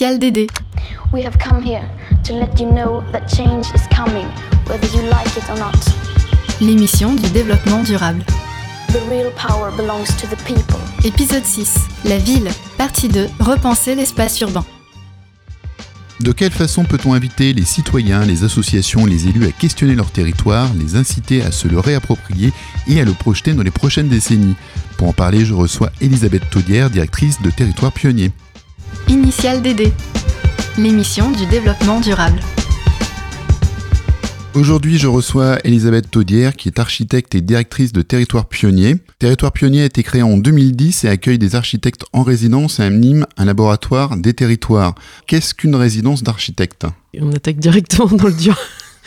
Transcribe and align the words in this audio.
We 0.00 1.22
have 1.22 1.38
come 1.38 1.62
here 1.62 1.88
to 2.24 2.32
let 2.32 2.58
you 2.58 2.68
know 2.68 3.04
that 3.12 3.28
change 3.28 3.66
is 3.76 3.86
coming, 3.94 4.26
whether 4.66 4.88
you 4.88 5.02
like 5.08 5.36
it 5.36 5.48
or 5.48 5.56
not. 5.56 5.72
L'émission 6.60 7.14
du 7.14 7.30
développement 7.30 7.84
durable. 7.84 8.24
The 8.88 8.98
real 9.08 9.30
power 9.36 9.70
belongs 9.76 10.06
to 10.16 10.26
the 10.26 10.36
people. 10.44 10.80
Épisode 11.04 11.44
6. 11.44 11.76
La 12.06 12.18
ville. 12.18 12.50
Partie 12.76 13.08
2. 13.08 13.28
Repenser 13.38 13.94
l'espace 13.94 14.40
urbain. 14.40 14.64
De 16.18 16.32
quelle 16.32 16.50
façon 16.50 16.84
peut-on 16.84 17.12
inviter 17.12 17.52
les 17.52 17.64
citoyens, 17.64 18.24
les 18.24 18.42
associations, 18.42 19.06
les 19.06 19.28
élus 19.28 19.46
à 19.46 19.52
questionner 19.52 19.94
leur 19.94 20.10
territoire, 20.10 20.70
les 20.76 20.96
inciter 20.96 21.42
à 21.42 21.52
se 21.52 21.68
le 21.68 21.78
réapproprier 21.78 22.52
et 22.88 23.00
à 23.00 23.04
le 23.04 23.12
projeter 23.12 23.52
dans 23.52 23.62
les 23.62 23.70
prochaines 23.70 24.08
décennies? 24.08 24.56
Pour 24.98 25.06
en 25.06 25.12
parler, 25.12 25.44
je 25.44 25.54
reçois 25.54 25.92
Elisabeth 26.00 26.50
Taudière, 26.50 26.90
directrice 26.90 27.40
de 27.42 27.50
Territoire 27.50 27.92
Pionnier. 27.92 28.32
Initial 29.08 29.60
DD. 29.60 29.92
L'émission 30.78 31.30
du 31.30 31.46
développement 31.46 32.00
durable. 32.00 32.40
Aujourd'hui, 34.54 34.98
je 34.98 35.06
reçois 35.06 35.58
Elisabeth 35.64 36.10
Taudière, 36.10 36.54
qui 36.56 36.68
est 36.68 36.78
architecte 36.78 37.34
et 37.34 37.40
directrice 37.40 37.92
de 37.92 38.02
Territoire 38.02 38.46
Pionnier. 38.46 38.96
Territoire 39.18 39.52
Pionnier 39.52 39.82
a 39.82 39.84
été 39.84 40.02
créé 40.02 40.22
en 40.22 40.36
2010 40.36 41.04
et 41.04 41.08
accueille 41.08 41.38
des 41.38 41.54
architectes 41.54 42.04
en 42.12 42.22
résidence 42.22 42.80
et 42.80 42.84
anime 42.84 43.26
un 43.36 43.44
laboratoire 43.44 44.16
des 44.16 44.32
territoires. 44.32 44.94
Qu'est-ce 45.26 45.54
qu'une 45.54 45.74
résidence 45.74 46.22
d'architecte? 46.22 46.86
On 47.20 47.32
attaque 47.32 47.58
directement 47.58 48.06
dans 48.06 48.28
le 48.28 48.32
dur. 48.32 48.58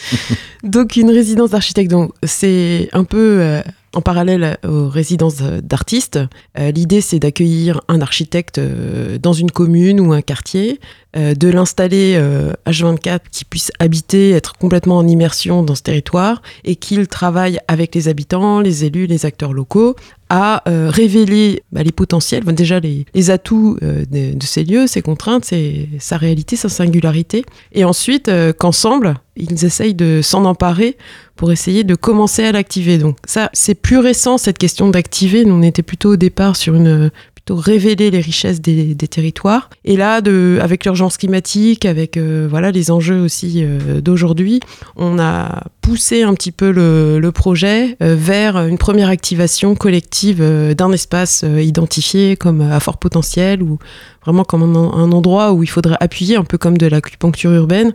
donc 0.64 0.96
une 0.96 1.10
résidence 1.10 1.52
d'architecte, 1.52 1.90
donc 1.90 2.12
c'est 2.24 2.90
un 2.94 3.04
peu 3.04 3.40
euh, 3.42 3.62
en 3.98 4.02
parallèle 4.02 4.60
aux 4.64 4.90
résidences 4.90 5.42
d'artistes. 5.42 6.20
Euh, 6.60 6.70
l'idée 6.70 7.02
c'est 7.02 7.18
d'accueillir 7.18 7.82
un 7.88 8.00
architecte 8.00 8.60
euh, 8.60 9.18
dans 9.18 9.34
une 9.34 9.50
commune 9.50 10.00
ou 10.00 10.14
un 10.14 10.22
quartier, 10.22 10.80
de 11.18 11.50
l'installer 11.50 12.22
H24 12.68 13.20
qui 13.32 13.46
puisse 13.46 13.72
habiter, 13.80 14.32
être 14.32 14.54
complètement 14.54 14.98
en 14.98 15.08
immersion 15.08 15.64
dans 15.64 15.76
ce 15.76 15.82
territoire 15.82 16.42
et 16.64 16.76
qu'il 16.76 17.08
travaille 17.08 17.60
avec 17.68 17.96
les 17.96 18.08
habitants, 18.08 18.60
les 18.60 18.86
élus, 18.86 19.08
les 19.08 19.26
acteurs 19.26 19.54
locaux 19.54 19.96
à 20.30 20.62
révéler 20.66 21.64
bah, 21.72 21.84
les 21.84 21.92
potentiels, 21.92 22.44
déjà 22.44 22.80
les, 22.80 23.32
atouts 23.32 23.78
de, 23.82 24.06
de, 24.12 24.44
ces 24.44 24.64
lieux, 24.64 24.86
ses 24.86 25.02
contraintes, 25.02 25.50
sa 26.00 26.18
réalité, 26.18 26.56
sa 26.56 26.70
singularité, 26.70 27.46
et 27.72 27.86
ensuite 27.86 28.30
qu'ensemble, 28.58 29.16
ils 29.38 29.66
essayent 29.66 29.96
de 29.96 30.22
s'en 30.22 30.46
emparer 30.46 30.98
pour 31.36 31.52
essayer 31.52 31.84
de 31.84 31.96
commencer 31.96 32.44
à 32.44 32.52
l'activer. 32.52 32.98
Donc 32.98 33.18
ça, 33.26 33.50
c'est 33.54 33.76
plus 33.76 34.00
récent 34.00 34.38
cette 34.38 34.58
question 34.58 34.90
d'activer. 34.90 35.46
Nous, 35.46 35.54
on 35.54 35.62
était 35.62 35.84
plutôt 35.84 36.14
au 36.14 36.18
départ 36.18 36.56
sur 36.56 36.76
une 36.76 37.12
révéler 37.54 38.12
les 38.12 38.20
richesses 38.20 38.62
des, 38.62 38.96
territoires. 38.96 39.70
Et 39.86 39.96
là, 39.96 40.22
de, 40.22 40.60
avec 40.62 40.86
l'urgence 40.86 41.18
climatique, 41.18 41.86
avec 41.86 42.18
euh, 42.18 42.48
voilà 42.50 42.72
les 42.72 42.92
enjeux 42.92 43.22
aussi 43.22 43.64
euh, 43.64 44.02
d'aujourd'hui, 44.02 44.60
on 44.96 45.18
a 45.20 45.64
poussé 45.82 46.24
un 46.24 46.34
petit 46.34 46.52
peu 46.52 46.72
le, 46.72 47.32
projet 47.32 47.98
euh, 48.02 48.16
vers 48.18 48.58
une 48.58 48.78
première 48.78 49.10
activation 49.10 49.76
collective 49.76 50.44
d'un 50.76 50.92
espace 50.92 51.46
identifié 51.60 52.36
comme 52.36 52.62
à 52.62 52.80
fort 52.80 52.98
potentiel 52.98 53.62
ou 53.62 53.78
vraiment 54.28 54.44
comme 54.44 54.64
un, 54.64 55.12
endroit 55.14 55.54
où 55.54 55.64
il 55.64 55.68
faudrait 55.68 55.96
appuyer, 56.02 56.36
un 56.36 56.44
peu 56.44 56.58
comme 56.58 56.78
de 56.78 56.86
l'acupuncture 56.86 57.52
urbaine, 57.54 57.94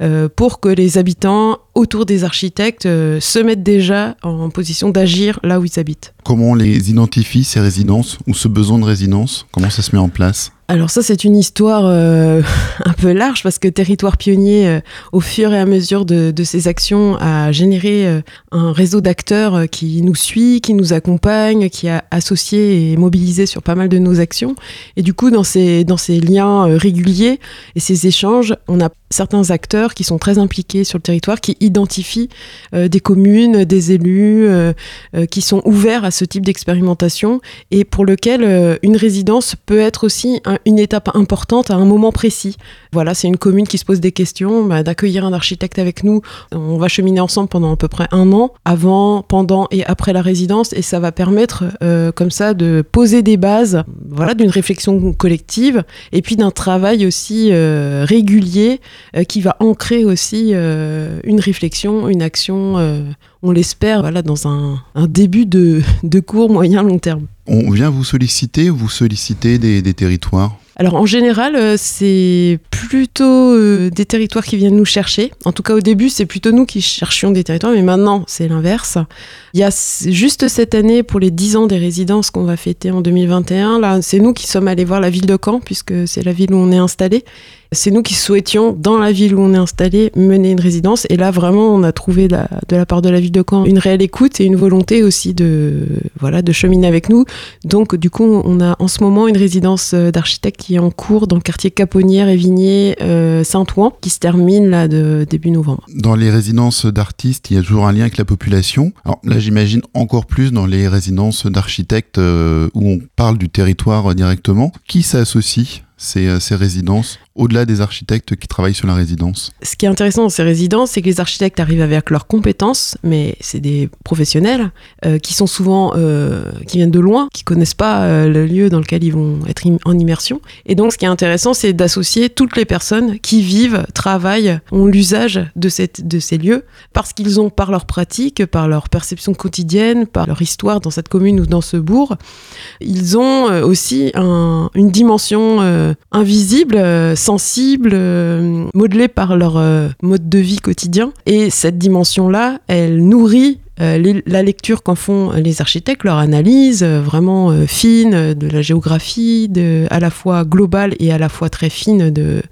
euh, 0.00 0.28
pour 0.28 0.60
que 0.60 0.68
les 0.68 0.98
habitants 0.98 1.58
autour 1.74 2.06
des 2.06 2.22
architectes 2.22 2.86
euh, 2.86 3.18
se 3.18 3.40
mettent 3.40 3.64
déjà 3.64 4.16
en 4.22 4.50
position 4.50 4.90
d'agir 4.90 5.40
là 5.42 5.58
où 5.58 5.64
ils 5.64 5.80
habitent. 5.80 6.14
Comment 6.24 6.50
on 6.50 6.54
les 6.54 6.90
identifie, 6.90 7.42
ces 7.42 7.58
résidences, 7.58 8.18
ou 8.28 8.34
ce 8.34 8.46
besoin 8.46 8.78
de 8.78 8.84
résidence? 8.84 9.46
Comment 9.50 9.68
ça 9.68 9.82
se 9.82 9.94
met 9.96 10.00
en 10.00 10.08
place? 10.08 10.52
Alors 10.66 10.88
ça, 10.88 11.02
c'est 11.02 11.24
une 11.24 11.36
histoire 11.36 11.84
euh, 11.84 12.40
un 12.84 12.92
peu 12.94 13.12
large 13.12 13.42
parce 13.42 13.58
que 13.58 13.68
Territoire 13.68 14.16
Pionnier, 14.16 14.66
euh, 14.66 14.80
au 15.12 15.20
fur 15.20 15.52
et 15.52 15.58
à 15.58 15.66
mesure 15.66 16.06
de, 16.06 16.32
ses 16.42 16.68
actions, 16.68 17.16
a 17.20 17.52
généré 17.52 18.06
euh, 18.06 18.22
un 18.50 18.72
réseau 18.72 19.02
d'acteurs 19.02 19.68
qui 19.70 20.00
nous 20.00 20.14
suit, 20.14 20.62
qui 20.62 20.72
nous 20.72 20.94
accompagne, 20.94 21.68
qui 21.68 21.88
a 21.88 22.04
associé 22.10 22.92
et 22.92 22.96
mobilisé 22.96 23.44
sur 23.44 23.62
pas 23.62 23.74
mal 23.74 23.90
de 23.90 23.98
nos 23.98 24.20
actions. 24.20 24.54
Et 24.96 25.02
du 25.02 25.12
coup, 25.12 25.30
dans 25.30 25.44
ces, 25.44 25.84
dans 25.84 25.98
ces 25.98 26.18
liens 26.18 26.64
réguliers 26.78 27.40
et 27.74 27.80
ces 27.80 28.06
échanges, 28.06 28.54
on 28.66 28.80
a 28.80 28.88
certains 29.10 29.50
acteurs 29.50 29.92
qui 29.94 30.02
sont 30.02 30.18
très 30.18 30.38
impliqués 30.38 30.84
sur 30.84 30.98
le 30.98 31.02
territoire, 31.02 31.40
qui 31.40 31.56
identifient 31.60 32.28
des 32.72 33.00
communes, 33.00 33.64
des 33.64 33.92
élus, 33.92 34.48
qui 35.30 35.40
sont 35.40 35.62
ouverts 35.64 36.04
à 36.04 36.10
ce 36.10 36.24
type 36.24 36.44
d'expérimentation 36.44 37.40
et 37.70 37.84
pour 37.84 38.04
lequel 38.04 38.78
une 38.82 38.96
résidence 38.96 39.54
peut 39.66 39.78
être 39.78 40.04
aussi 40.04 40.40
un 40.44 40.53
une 40.66 40.78
étape 40.78 41.10
importante 41.14 41.70
à 41.70 41.74
un 41.74 41.84
moment 41.84 42.12
précis. 42.12 42.56
Voilà, 42.92 43.14
c'est 43.14 43.28
une 43.28 43.36
commune 43.36 43.66
qui 43.66 43.78
se 43.78 43.84
pose 43.84 44.00
des 44.00 44.12
questions, 44.12 44.64
bah, 44.64 44.82
d'accueillir 44.82 45.24
un 45.24 45.32
architecte 45.32 45.78
avec 45.78 46.04
nous. 46.04 46.22
On 46.52 46.76
va 46.76 46.88
cheminer 46.88 47.20
ensemble 47.20 47.48
pendant 47.48 47.72
à 47.72 47.76
peu 47.76 47.88
près 47.88 48.06
un 48.12 48.32
an, 48.32 48.52
avant, 48.64 49.22
pendant 49.22 49.66
et 49.70 49.84
après 49.86 50.12
la 50.12 50.22
résidence, 50.22 50.72
et 50.72 50.82
ça 50.82 51.00
va 51.00 51.12
permettre 51.12 51.64
euh, 51.82 52.12
comme 52.12 52.30
ça 52.30 52.54
de 52.54 52.84
poser 52.90 53.22
des 53.22 53.36
bases, 53.36 53.82
voilà, 54.08 54.34
d'une 54.34 54.50
réflexion 54.50 55.12
collective 55.12 55.84
et 56.12 56.22
puis 56.22 56.36
d'un 56.36 56.50
travail 56.50 57.06
aussi 57.06 57.50
euh, 57.52 58.04
régulier 58.06 58.80
euh, 59.16 59.24
qui 59.24 59.40
va 59.40 59.56
ancrer 59.60 60.04
aussi 60.04 60.52
une 60.52 61.40
réflexion, 61.40 62.08
une 62.08 62.22
action 62.22 62.76
on 63.44 63.52
l'espère, 63.52 64.00
voilà, 64.00 64.22
dans 64.22 64.48
un, 64.48 64.80
début 65.06 65.44
de, 65.44 65.82
de 66.02 66.20
court, 66.20 66.50
moyen, 66.50 66.82
long 66.82 66.98
terme. 66.98 67.26
On 67.46 67.70
vient 67.70 67.90
vous 67.90 68.02
solliciter, 68.02 68.70
vous 68.70 68.88
solliciter 68.88 69.58
des, 69.58 69.94
territoires? 69.94 70.56
Alors 70.76 70.94
en 70.94 71.06
général, 71.06 71.54
euh, 71.54 71.76
c'est 71.78 72.58
plutôt 72.70 73.52
euh, 73.52 73.90
des 73.90 74.06
territoires 74.06 74.44
qui 74.44 74.56
viennent 74.56 74.74
nous 74.74 74.86
chercher. 74.86 75.30
En 75.44 75.52
tout 75.52 75.62
cas 75.62 75.74
au 75.74 75.80
début, 75.80 76.08
c'est 76.08 76.26
plutôt 76.26 76.50
nous 76.50 76.64
qui 76.64 76.80
cherchions 76.80 77.30
des 77.30 77.44
territoires, 77.44 77.72
mais 77.72 77.82
maintenant 77.82 78.24
c'est 78.26 78.48
l'inverse. 78.48 78.98
Il 79.52 79.60
y 79.60 79.62
a 79.62 79.70
juste 80.06 80.48
cette 80.48 80.74
année 80.74 81.04
pour 81.04 81.20
les 81.20 81.30
10 81.30 81.56
ans 81.56 81.66
des 81.66 81.78
résidences 81.78 82.30
qu'on 82.30 82.42
va 82.44 82.56
fêter 82.56 82.90
en 82.90 83.02
2021. 83.02 83.78
Là, 83.78 84.02
c'est 84.02 84.18
nous 84.18 84.32
qui 84.32 84.48
sommes 84.48 84.66
allés 84.66 84.84
voir 84.84 85.00
la 85.00 85.10
ville 85.10 85.26
de 85.26 85.38
Caen 85.42 85.60
puisque 85.60 86.08
c'est 86.08 86.24
la 86.24 86.32
ville 86.32 86.52
où 86.52 86.56
on 86.56 86.72
est 86.72 86.78
installé. 86.78 87.24
C'est 87.74 87.90
nous 87.90 88.02
qui 88.02 88.14
souhaitions, 88.14 88.76
dans 88.78 88.98
la 88.98 89.12
ville 89.12 89.34
où 89.34 89.40
on 89.40 89.52
est 89.52 89.58
installé, 89.58 90.10
mener 90.16 90.50
une 90.50 90.60
résidence. 90.60 91.06
Et 91.10 91.16
là, 91.16 91.30
vraiment, 91.30 91.74
on 91.74 91.82
a 91.82 91.92
trouvé 91.92 92.28
de 92.28 92.36
la, 92.70 92.86
part 92.86 93.02
de 93.02 93.08
la 93.08 93.20
ville 93.20 93.32
de 93.32 93.44
Caen 93.48 93.64
une 93.64 93.78
réelle 93.78 94.02
écoute 94.02 94.40
et 94.40 94.44
une 94.44 94.56
volonté 94.56 95.02
aussi 95.02 95.34
de, 95.34 95.86
voilà, 96.18 96.42
de 96.42 96.52
cheminer 96.52 96.86
avec 96.86 97.08
nous. 97.08 97.24
Donc, 97.64 97.96
du 97.96 98.10
coup, 98.10 98.24
on 98.44 98.60
a 98.60 98.76
en 98.78 98.88
ce 98.88 99.02
moment 99.02 99.28
une 99.28 99.36
résidence 99.36 99.92
euh, 99.94 100.10
d'architecte 100.10 100.60
qui 100.60 100.76
est 100.76 100.78
en 100.78 100.90
cours 100.90 101.26
dans 101.26 101.36
le 101.36 101.42
quartier 101.42 101.70
Caponnière 101.70 102.28
et 102.28 102.36
Vigné 102.36 102.96
euh, 103.02 103.44
Saint-Ouen, 103.44 103.92
qui 104.00 104.10
se 104.10 104.18
termine 104.18 104.68
là 104.68 104.88
de 104.88 105.26
début 105.28 105.50
novembre. 105.50 105.84
Dans 105.94 106.14
les 106.14 106.30
résidences 106.30 106.86
d'artistes, 106.86 107.50
il 107.50 107.56
y 107.56 107.60
a 107.60 107.62
toujours 107.62 107.86
un 107.86 107.92
lien 107.92 108.02
avec 108.02 108.16
la 108.16 108.24
population. 108.24 108.92
Alors 109.04 109.20
là, 109.24 109.38
j'imagine 109.38 109.82
encore 109.94 110.26
plus 110.26 110.52
dans 110.52 110.66
les 110.66 110.88
résidences 110.88 111.46
d'architectes 111.46 112.18
euh, 112.18 112.68
où 112.74 112.88
on 112.88 113.00
parle 113.16 113.38
du 113.38 113.48
territoire 113.48 114.14
directement. 114.14 114.72
Qui 114.86 115.02
s'associe 115.02 115.82
ces 115.96 116.54
résidences? 116.54 117.18
Au-delà 117.36 117.64
des 117.64 117.80
architectes 117.80 118.36
qui 118.36 118.46
travaillent 118.46 118.74
sur 118.74 118.86
la 118.86 118.94
résidence 118.94 119.52
Ce 119.62 119.74
qui 119.76 119.86
est 119.86 119.88
intéressant 119.88 120.22
dans 120.22 120.28
ces 120.28 120.42
résidences, 120.42 120.92
c'est 120.92 121.02
que 121.02 121.06
les 121.06 121.20
architectes 121.20 121.58
arrivent 121.58 121.82
avec 121.82 122.10
leurs 122.10 122.26
compétences, 122.26 122.96
mais 123.02 123.36
c'est 123.40 123.60
des 123.60 123.88
professionnels 124.04 124.70
euh, 125.04 125.18
qui 125.18 125.34
sont 125.34 125.46
souvent, 125.46 125.92
euh, 125.96 126.52
qui 126.66 126.76
viennent 126.76 126.92
de 126.92 127.00
loin, 127.00 127.28
qui 127.32 127.42
connaissent 127.42 127.74
pas 127.74 128.04
euh, 128.04 128.28
le 128.28 128.46
lieu 128.46 128.70
dans 128.70 128.78
lequel 128.78 129.02
ils 129.02 129.12
vont 129.12 129.40
être 129.48 129.64
en 129.84 129.98
immersion. 129.98 130.40
Et 130.66 130.74
donc, 130.74 130.92
ce 130.92 130.98
qui 130.98 131.06
est 131.06 131.08
intéressant, 131.08 131.54
c'est 131.54 131.72
d'associer 131.72 132.30
toutes 132.30 132.56
les 132.56 132.64
personnes 132.64 133.18
qui 133.18 133.42
vivent, 133.42 133.84
travaillent, 133.94 134.60
ont 134.70 134.86
l'usage 134.86 135.40
de, 135.56 135.68
de 136.02 136.18
ces 136.20 136.38
lieux, 136.38 136.64
parce 136.92 137.12
qu'ils 137.12 137.40
ont, 137.40 137.50
par 137.50 137.72
leur 137.72 137.86
pratique, 137.86 138.46
par 138.46 138.68
leur 138.68 138.88
perception 138.88 139.34
quotidienne, 139.34 140.06
par 140.06 140.26
leur 140.26 140.40
histoire 140.40 140.80
dans 140.80 140.90
cette 140.90 141.08
commune 141.08 141.40
ou 141.40 141.46
dans 141.46 141.60
ce 141.60 141.76
bourg, 141.76 142.16
ils 142.80 143.18
ont 143.18 143.46
aussi 143.62 144.12
un, 144.14 144.70
une 144.74 144.90
dimension 144.90 145.94
invisible 146.12 147.16
sensibles, 147.24 147.92
euh, 147.94 148.66
modelés 148.74 149.08
par 149.08 149.36
leur 149.36 149.56
euh, 149.56 149.88
mode 150.02 150.28
de 150.28 150.38
vie 150.38 150.58
quotidien. 150.58 151.12
Et 151.24 151.48
cette 151.48 151.78
dimension-là, 151.78 152.58
elle 152.66 153.02
nourrit 153.02 153.60
euh, 153.80 154.20
la 154.26 154.42
lecture 154.42 154.82
qu'en 154.82 154.94
font 154.94 155.32
les 155.32 155.62
architectes, 155.62 156.04
leur 156.04 156.18
analyse 156.18 156.84
vraiment 156.84 157.50
fine 157.66 158.34
de 158.34 158.46
la 158.46 158.62
géographie, 158.62 159.50
à 159.90 160.00
la 160.00 160.10
fois 160.10 160.44
globale 160.44 160.94
et 161.00 161.12
à 161.12 161.18
la 161.18 161.28
fois 161.28 161.48
très 161.48 161.70
fine 161.70 162.10
de, 162.10 162.42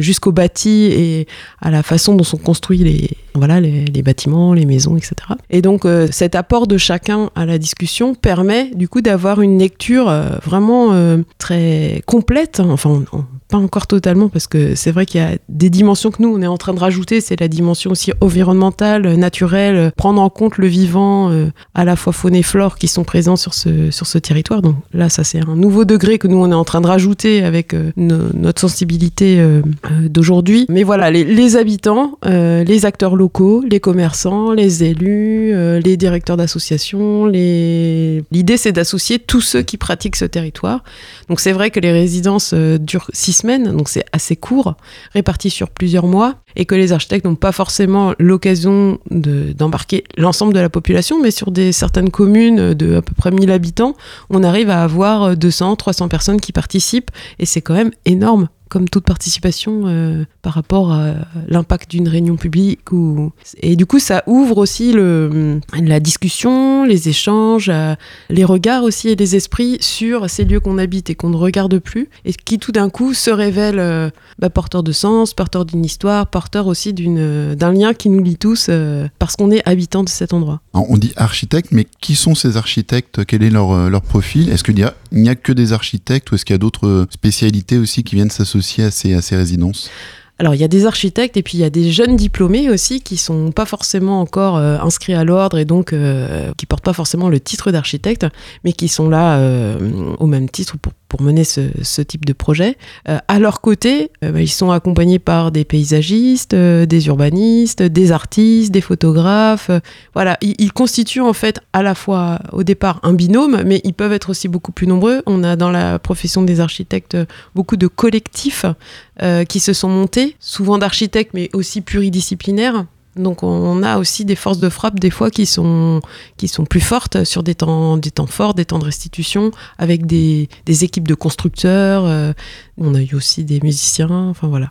jusqu'au 0.00 0.32
bâti 0.32 0.90
et 0.90 1.26
à 1.62 1.70
la 1.70 1.82
façon 1.82 2.14
dont 2.14 2.24
sont 2.24 2.36
construits 2.36 2.78
les, 2.78 3.10
voilà, 3.34 3.60
les, 3.60 4.02
bâtiments, 4.02 4.52
les 4.52 4.66
maisons, 4.66 4.96
etc. 4.98 5.14
Et 5.48 5.62
donc 5.62 5.86
cet 6.10 6.34
apport 6.34 6.66
de 6.66 6.76
chacun 6.76 7.30
à 7.34 7.46
la 7.46 7.56
discussion 7.56 8.14
permet 8.14 8.70
du 8.74 8.86
coup 8.86 9.00
d'avoir 9.00 9.40
une 9.40 9.58
lecture 9.58 10.12
vraiment 10.44 10.94
très 11.38 12.02
complète, 12.04 12.60
enfin 12.60 13.02
pas 13.50 13.58
encore 13.58 13.86
totalement 13.86 14.28
parce 14.28 14.46
que 14.46 14.74
c'est 14.74 14.92
vrai 14.92 15.06
qu'il 15.06 15.20
y 15.20 15.24
a 15.24 15.36
des 15.48 15.70
dimensions 15.70 16.10
que 16.10 16.22
nous 16.22 16.32
on 16.34 16.40
est 16.40 16.46
en 16.46 16.56
train 16.56 16.72
de 16.74 16.78
rajouter, 16.80 17.20
c'est 17.20 17.38
la 17.40 17.48
dimension 17.48 17.90
aussi 17.90 18.12
environnementale, 18.20 19.14
naturelle, 19.16 19.92
prendre 19.96 20.22
en 20.22 20.30
compte 20.30 20.56
le 20.58 20.66
vivant, 20.66 21.30
euh, 21.30 21.50
à 21.74 21.84
la 21.84 21.96
fois 21.96 22.12
faune 22.12 22.34
et 22.34 22.42
flore 22.42 22.76
qui 22.78 22.88
sont 22.88 23.04
présents 23.04 23.36
sur 23.36 23.54
ce, 23.54 23.90
sur 23.90 24.06
ce 24.06 24.18
territoire. 24.18 24.62
Donc 24.62 24.76
là, 24.94 25.08
ça 25.08 25.24
c'est 25.24 25.40
un 25.40 25.56
nouveau 25.56 25.84
degré 25.84 26.18
que 26.18 26.28
nous 26.28 26.36
on 26.36 26.50
est 26.50 26.54
en 26.54 26.64
train 26.64 26.80
de 26.80 26.86
rajouter 26.86 27.42
avec 27.44 27.74
euh, 27.74 27.90
no- 27.96 28.32
notre 28.34 28.60
sensibilité 28.60 29.40
euh, 29.40 29.62
d'aujourd'hui. 30.08 30.66
Mais 30.68 30.82
voilà, 30.84 31.10
les, 31.10 31.56
habitants, 31.56 32.18
les 32.24 32.86
acteurs 32.86 33.16
locaux, 33.16 33.64
les 33.68 33.80
commerçants, 33.80 34.52
les 34.52 34.84
élus, 34.84 35.52
les 35.80 35.96
directeurs 35.96 36.36
d'associations, 36.36 37.26
l'idée 37.26 38.56
c'est 38.56 38.72
d'associer 38.72 39.18
tous 39.18 39.40
ceux 39.40 39.62
qui 39.62 39.76
pratiquent 39.76 40.16
ce 40.16 40.24
territoire. 40.24 40.84
Donc 41.28 41.40
c'est 41.40 41.52
vrai 41.52 41.70
que 41.70 41.80
les 41.80 41.92
résidences 41.92 42.54
durent 42.54 43.10
six 43.12 43.39
donc 43.42 43.88
c'est 43.88 44.04
assez 44.12 44.36
court, 44.36 44.74
réparti 45.12 45.50
sur 45.50 45.70
plusieurs 45.70 46.06
mois, 46.06 46.36
et 46.56 46.64
que 46.64 46.74
les 46.74 46.92
architectes 46.92 47.24
n'ont 47.24 47.34
pas 47.36 47.52
forcément 47.52 48.12
l'occasion 48.18 48.98
de- 49.10 49.52
d'embarquer 49.52 50.04
l'ensemble 50.16 50.52
de 50.54 50.60
la 50.60 50.68
population, 50.68 51.20
mais 51.20 51.30
sur 51.30 51.50
des 51.50 51.72
certaines 51.72 52.10
communes 52.10 52.74
de 52.74 52.96
à 52.96 53.02
peu 53.02 53.14
près 53.16 53.30
1000 53.30 53.50
habitants, 53.50 53.94
on 54.30 54.42
arrive 54.42 54.70
à 54.70 54.82
avoir 54.82 55.36
200, 55.36 55.76
300 55.76 56.08
personnes 56.08 56.40
qui 56.40 56.52
participent, 56.52 57.10
et 57.38 57.46
c'est 57.46 57.60
quand 57.60 57.74
même 57.74 57.90
énorme 58.04 58.48
comme 58.70 58.88
toute 58.88 59.04
participation 59.04 59.82
euh, 59.86 60.24
par 60.42 60.54
rapport 60.54 60.92
à 60.92 61.14
l'impact 61.48 61.90
d'une 61.90 62.08
réunion 62.08 62.36
publique. 62.36 62.80
Et 63.60 63.76
du 63.76 63.84
coup, 63.84 63.98
ça 63.98 64.22
ouvre 64.26 64.58
aussi 64.58 64.94
la 64.94 66.00
discussion, 66.00 66.84
les 66.84 67.08
échanges, 67.08 67.68
euh, 67.68 67.94
les 68.30 68.44
regards 68.44 68.84
aussi 68.84 69.08
et 69.08 69.16
les 69.16 69.36
esprits 69.36 69.76
sur 69.80 70.30
ces 70.30 70.44
lieux 70.44 70.60
qu'on 70.60 70.78
habite 70.78 71.10
et 71.10 71.14
qu'on 71.16 71.30
ne 71.30 71.36
regarde 71.36 71.78
plus, 71.78 72.08
et 72.24 72.32
qui 72.32 72.58
tout 72.58 72.72
d'un 72.72 72.88
coup 72.88 73.12
se 73.12 73.30
révèlent 73.30 73.80
euh, 73.80 74.10
bah, 74.38 74.50
porteurs 74.50 74.84
de 74.84 74.92
sens, 74.92 75.34
porteurs 75.34 75.64
d'une 75.64 75.84
histoire, 75.84 76.28
porteurs 76.28 76.68
aussi 76.68 76.92
d'un 76.94 77.72
lien 77.72 77.92
qui 77.92 78.08
nous 78.08 78.22
lie 78.22 78.36
tous 78.36 78.70
parce 79.18 79.34
qu'on 79.34 79.50
est 79.50 79.68
habitant 79.68 80.04
de 80.04 80.08
cet 80.08 80.32
endroit. 80.32 80.60
On 80.72 80.96
dit 80.96 81.12
architecte, 81.16 81.72
mais 81.72 81.86
qui 82.00 82.14
sont 82.14 82.36
ces 82.36 82.56
architectes? 82.56 83.24
Quel 83.26 83.42
est 83.42 83.50
leur, 83.50 84.00
profil? 84.02 84.48
Est-ce 84.48 84.62
qu'il 84.62 84.78
y 84.78 84.84
a, 84.84 84.94
n'y 85.10 85.28
a 85.28 85.34
que 85.34 85.52
des 85.52 85.72
architectes 85.72 86.30
ou 86.30 86.36
est-ce 86.36 86.44
qu'il 86.44 86.54
y 86.54 86.56
a 86.56 86.58
d'autres 86.58 87.08
spécialités 87.10 87.76
aussi 87.76 88.04
qui 88.04 88.14
viennent 88.14 88.30
s'associer 88.30 88.59
à 88.78 88.90
ces, 88.90 89.36
résidences 89.36 89.90
Alors 90.38 90.54
il 90.54 90.60
y 90.60 90.64
a 90.64 90.68
des 90.68 90.86
architectes 90.86 91.36
et 91.36 91.42
puis 91.42 91.58
il 91.58 91.60
y 91.60 91.64
a 91.64 91.70
des 91.70 91.90
jeunes 91.90 92.16
diplômés 92.16 92.70
aussi 92.70 93.00
qui 93.00 93.16
sont 93.16 93.52
pas 93.52 93.66
forcément 93.66 94.20
encore 94.20 94.56
euh, 94.56 94.78
inscrits 94.78 95.14
à 95.14 95.24
l'ordre 95.24 95.58
et 95.58 95.64
donc 95.64 95.92
euh, 95.92 96.52
qui 96.56 96.66
portent 96.66 96.84
pas 96.84 96.92
forcément 96.92 97.28
le 97.28 97.40
titre 97.40 97.72
d'architecte, 97.72 98.26
mais 98.64 98.72
qui 98.72 98.88
sont 98.88 99.08
là 99.08 99.38
euh, 99.38 100.14
au 100.18 100.26
même 100.26 100.48
titre 100.48 100.76
pour, 100.78 100.92
pour 101.10 101.22
mener 101.22 101.42
ce, 101.44 102.00
type 102.02 102.24
de 102.24 102.32
projet. 102.32 102.78
Euh, 103.08 103.18
à 103.26 103.38
leur 103.40 103.60
côté, 103.60 104.10
euh, 104.24 104.30
bah, 104.30 104.40
ils 104.40 104.48
sont 104.48 104.70
accompagnés 104.70 105.18
par 105.18 105.50
des 105.50 105.64
paysagistes, 105.64 106.54
euh, 106.54 106.86
des 106.86 107.08
urbanistes, 107.08 107.82
des 107.82 108.12
artistes, 108.12 108.70
des 108.70 108.80
photographes. 108.80 109.70
voilà, 110.14 110.38
ils, 110.40 110.54
ils 110.58 110.72
constituent 110.72 111.20
en 111.20 111.32
fait 111.32 111.60
à 111.72 111.82
la 111.82 111.96
fois 111.96 112.38
au 112.52 112.62
départ 112.62 113.00
un 113.02 113.12
binôme, 113.12 113.62
mais 113.66 113.80
ils 113.82 113.92
peuvent 113.92 114.12
être 114.12 114.30
aussi 114.30 114.46
beaucoup 114.46 114.72
plus 114.72 114.86
nombreux. 114.86 115.22
On 115.26 115.42
a 115.42 115.56
dans 115.56 115.70
la 115.70 115.98
profession 115.98 116.42
des 116.42 116.60
architectes 116.60 117.16
beaucoup 117.54 117.76
de 117.76 117.88
collectifs 117.88 118.64
qui 119.48 119.60
se 119.60 119.72
sont 119.74 119.88
montés, 119.88 120.36
souvent 120.38 120.78
d'architectes, 120.78 121.32
mais 121.34 121.50
aussi 121.52 121.82
pluridisciplinaires. 121.82 122.86
Donc 123.20 123.42
on 123.42 123.82
a 123.82 123.98
aussi 123.98 124.24
des 124.24 124.36
forces 124.36 124.58
de 124.58 124.68
frappe 124.68 124.98
des 124.98 125.10
fois 125.10 125.30
qui 125.30 125.46
sont, 125.46 126.00
qui 126.36 126.48
sont 126.48 126.64
plus 126.64 126.80
fortes 126.80 127.24
sur 127.24 127.42
des 127.42 127.54
temps, 127.54 127.96
des 127.96 128.10
temps 128.10 128.26
forts, 128.26 128.54
des 128.54 128.64
temps 128.64 128.78
de 128.78 128.84
restitution, 128.84 129.50
avec 129.78 130.06
des, 130.06 130.48
des 130.66 130.84
équipes 130.84 131.06
de 131.06 131.14
constructeurs. 131.14 132.04
euh, 132.06 132.32
on 132.78 132.94
a 132.94 133.02
eu 133.02 133.14
aussi 133.14 133.44
des 133.44 133.60
musiciens, 133.60 134.28
enfin 134.28 134.48
voilà. 134.48 134.70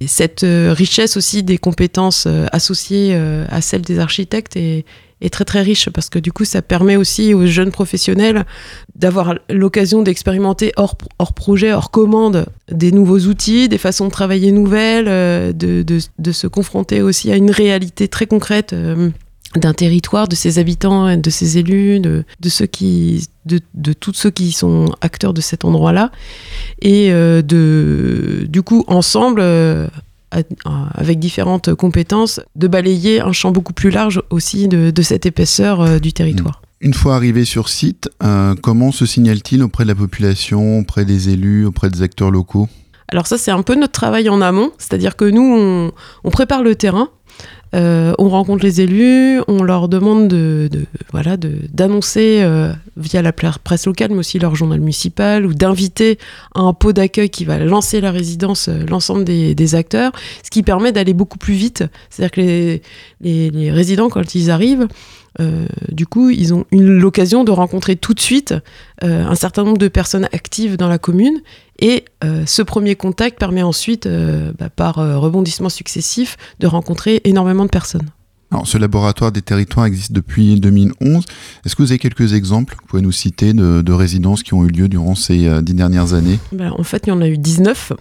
Et 0.00 0.06
cette 0.06 0.44
euh, 0.44 0.72
richesse 0.72 1.16
aussi 1.16 1.42
des 1.42 1.58
compétences 1.58 2.24
euh, 2.26 2.46
associées 2.52 3.14
à 3.50 3.60
celles 3.60 3.82
des 3.82 3.98
architectes 3.98 4.56
est, 4.56 4.84
est 5.20 5.30
très 5.30 5.44
très 5.44 5.62
riche 5.62 5.90
parce 5.90 6.08
que 6.08 6.18
du 6.18 6.32
coup 6.32 6.44
ça 6.44 6.62
permet 6.62 6.96
aussi 6.96 7.34
aux 7.34 7.46
jeunes 7.46 7.70
professionnels 7.70 8.44
d'avoir 8.94 9.34
l'occasion 9.50 10.02
d'expérimenter 10.02 10.72
hors, 10.76 10.96
hors 11.18 11.32
projet, 11.32 11.72
hors 11.72 11.90
commande, 11.90 12.46
des 12.70 12.92
nouveaux 12.92 13.20
outils, 13.20 13.68
des 13.68 13.78
façons 13.78 14.06
de 14.06 14.10
travailler 14.10 14.52
nouvelles, 14.52 15.06
euh, 15.08 15.52
de, 15.52 15.82
de, 15.82 16.32
se 16.32 16.46
confronter 16.46 17.02
aussi 17.02 17.30
à 17.32 17.36
une 17.36 17.50
réalité 17.50 18.08
très 18.08 18.26
concrète 18.26 18.72
euh, 18.72 19.10
d'un 19.56 19.72
territoire, 19.72 20.28
de 20.28 20.34
ses 20.34 20.58
habitants, 20.58 21.16
de 21.16 21.30
ses 21.30 21.58
élus, 21.58 22.00
de, 22.00 22.24
de 22.40 22.48
ceux 22.48 22.66
qui, 22.66 23.28
de, 23.46 23.60
de 23.74 23.92
tous 23.92 24.12
ceux 24.12 24.30
qui 24.30 24.52
sont 24.52 24.86
acteurs 25.00 25.32
de 25.32 25.40
cet 25.40 25.64
endroit-là, 25.64 26.12
et 26.82 27.10
euh, 27.12 27.42
de, 27.42 28.46
du 28.48 28.62
coup 28.62 28.84
ensemble. 28.86 29.42
Avec 30.30 31.18
différentes 31.18 31.74
compétences, 31.74 32.40
de 32.56 32.68
balayer 32.68 33.20
un 33.20 33.32
champ 33.32 33.50
beaucoup 33.50 33.72
plus 33.72 33.90
large 33.90 34.22
aussi 34.30 34.68
de, 34.68 34.90
de 34.90 35.02
cette 35.02 35.26
épaisseur 35.26 35.80
euh, 35.80 35.98
du 35.98 36.12
territoire. 36.12 36.62
Une 36.80 36.94
fois 36.94 37.16
arrivé 37.16 37.44
sur 37.44 37.68
site, 37.68 38.08
euh, 38.22 38.54
comment 38.62 38.92
se 38.92 39.04
signale-t-il 39.06 39.62
auprès 39.62 39.84
de 39.84 39.88
la 39.88 39.94
population, 39.94 40.78
auprès 40.78 41.04
des 41.04 41.30
élus, 41.30 41.66
auprès 41.66 41.90
des 41.90 42.02
acteurs 42.02 42.30
locaux? 42.30 42.68
Alors 43.08 43.26
ça, 43.26 43.38
c'est 43.38 43.50
un 43.50 43.62
peu 43.62 43.74
notre 43.74 43.94
travail 43.94 44.28
en 44.28 44.40
amont, 44.42 44.70
c'est-à-dire 44.78 45.16
que 45.16 45.24
nous, 45.24 45.42
on, 45.42 45.92
on 46.24 46.30
prépare 46.30 46.62
le 46.62 46.74
terrain, 46.74 47.08
euh, 47.74 48.12
on 48.18 48.28
rencontre 48.28 48.64
les 48.64 48.80
élus, 48.80 49.40
on 49.46 49.62
leur 49.62 49.88
demande 49.88 50.28
de, 50.28 50.68
de- 50.72 50.86
voilà, 51.12 51.36
d'annoncer 51.36 52.40
euh, 52.42 52.72
via 52.96 53.20
la 53.22 53.32
presse 53.32 53.86
locale, 53.86 54.10
mais 54.12 54.18
aussi 54.18 54.38
leur 54.38 54.54
journal 54.54 54.80
municipal, 54.80 55.44
ou 55.44 55.52
d'inviter 55.54 56.18
à 56.54 56.60
un 56.60 56.72
pot 56.72 56.92
d'accueil 56.92 57.28
qui 57.30 57.44
va 57.44 57.58
lancer 57.58 58.00
la 58.00 58.10
résidence 58.10 58.68
euh, 58.68 58.84
l'ensemble 58.88 59.24
des, 59.24 59.54
des 59.54 59.74
acteurs, 59.74 60.12
ce 60.42 60.50
qui 60.50 60.62
permet 60.62 60.92
d'aller 60.92 61.12
beaucoup 61.14 61.38
plus 61.38 61.54
vite. 61.54 61.84
C'est-à-dire 62.10 62.30
que 62.32 62.40
les, 62.40 62.82
les- 63.20 63.50
les 63.50 63.70
résidents, 63.70 64.08
quand 64.08 64.34
ils 64.34 64.50
arrivent, 64.50 64.88
du 65.88 66.06
coup, 66.06 66.30
ils 66.30 66.52
ont 66.52 66.64
eu 66.72 66.82
l'occasion 66.82 67.44
de 67.44 67.52
rencontrer 67.52 67.96
tout 67.96 68.14
de 68.14 68.20
suite 68.20 68.54
euh, 69.04 69.24
un 69.24 69.34
certain 69.34 69.64
nombre 69.64 69.78
de 69.78 69.88
personnes 69.88 70.28
actives 70.32 70.76
dans 70.76 70.88
la 70.88 70.98
commune 70.98 71.40
et 71.78 72.04
euh, 72.24 72.44
ce 72.46 72.62
premier 72.62 72.96
contact 72.96 73.38
permet 73.38 73.62
ensuite, 73.62 74.06
euh, 74.06 74.52
bah, 74.58 74.68
par 74.68 74.98
euh, 74.98 75.18
rebondissement 75.18 75.68
successif, 75.68 76.36
de 76.58 76.66
rencontrer 76.66 77.20
énormément 77.24 77.64
de 77.64 77.70
personnes. 77.70 78.08
Alors, 78.50 78.66
ce 78.66 78.78
laboratoire 78.78 79.30
des 79.30 79.42
territoires 79.42 79.84
existe 79.84 80.12
depuis 80.12 80.58
2011. 80.58 81.24
Est-ce 81.66 81.76
que 81.76 81.82
vous 81.82 81.92
avez 81.92 81.98
quelques 81.98 82.32
exemples 82.32 82.76
que 82.76 82.80
vous 82.80 82.86
pouvez 82.86 83.02
nous 83.02 83.12
citer 83.12 83.52
de, 83.52 83.82
de 83.82 83.92
résidences 83.92 84.42
qui 84.42 84.54
ont 84.54 84.64
eu 84.64 84.68
lieu 84.68 84.88
durant 84.88 85.14
ces 85.14 85.46
euh, 85.46 85.60
dix 85.60 85.74
dernières 85.74 86.14
années? 86.14 86.38
Ben, 86.52 86.72
en 86.78 86.82
fait, 86.82 87.02
il 87.06 87.10
y 87.10 87.12
en 87.12 87.20
a 87.20 87.28
eu 87.28 87.36
19. 87.36 87.92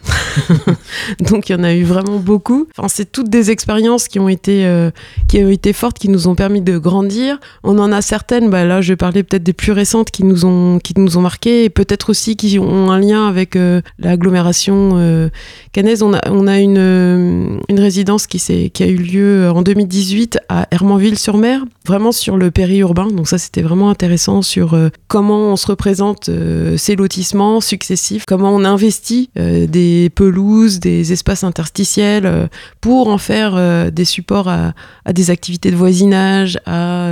Donc, 1.19 1.49
il 1.49 1.51
y 1.51 1.55
en 1.55 1.65
a 1.65 1.73
eu 1.73 1.83
vraiment 1.83 2.17
beaucoup. 2.17 2.65
Enfin, 2.77 2.87
c'est 2.87 3.11
toutes 3.11 3.29
des 3.29 3.51
expériences 3.51 4.07
qui 4.07 4.19
ont, 4.19 4.29
été, 4.29 4.65
euh, 4.65 4.89
qui 5.27 5.43
ont 5.43 5.49
été 5.49 5.73
fortes, 5.73 5.99
qui 5.99 6.07
nous 6.07 6.29
ont 6.29 6.35
permis 6.35 6.61
de 6.61 6.77
grandir. 6.77 7.39
On 7.63 7.77
en 7.77 7.91
a 7.91 8.01
certaines, 8.01 8.49
bah, 8.49 8.63
là, 8.63 8.79
je 8.79 8.93
vais 8.93 8.97
parler 8.97 9.23
peut-être 9.23 9.43
des 9.43 9.53
plus 9.53 9.73
récentes 9.73 10.11
qui 10.11 10.23
nous 10.23 10.45
ont, 10.45 10.79
qui 10.79 10.93
nous 10.95 11.17
ont 11.17 11.21
marqué 11.21 11.65
et 11.65 11.69
peut-être 11.69 12.09
aussi 12.09 12.37
qui 12.37 12.57
ont 12.57 12.89
un 12.89 12.99
lien 12.99 13.27
avec 13.27 13.57
euh, 13.57 13.81
l'agglomération 13.99 14.91
euh, 14.93 15.27
canaise. 15.73 16.03
On 16.03 16.13
a, 16.13 16.21
on 16.29 16.47
a 16.47 16.57
une, 16.59 17.59
une 17.67 17.79
résidence 17.81 18.27
qui, 18.27 18.39
qui 18.69 18.83
a 18.83 18.87
eu 18.87 18.95
lieu 18.95 19.49
en 19.49 19.61
2018 19.61 20.36
à 20.49 20.67
Hermanville-sur-Mer, 20.71 21.63
vraiment 21.85 22.11
sur 22.11 22.37
le 22.37 22.51
périurbain. 22.51 23.07
Donc, 23.07 23.27
ça, 23.27 23.37
c'était 23.37 23.61
vraiment 23.61 23.89
intéressant 23.89 24.41
sur 24.41 24.73
euh, 24.73 24.89
comment 25.07 25.51
on 25.51 25.55
se 25.55 25.67
représente 25.67 26.29
euh, 26.29 26.77
ces 26.77 26.95
lotissements 26.95 27.61
successifs, 27.61 28.25
comment 28.27 28.51
on 28.55 28.63
investit 28.63 29.29
euh, 29.37 29.67
des 29.67 30.09
pelouses, 30.13 30.79
des 30.79 31.13
espaces 31.13 31.43
interstitiels 31.43 32.49
pour 32.81 33.07
en 33.07 33.17
faire 33.17 33.91
des 33.91 34.05
supports 34.05 34.47
à, 34.49 34.73
des 35.11 35.29
activités 35.29 35.71
de 35.71 35.75
voisinage, 35.75 36.59
à 36.65 37.09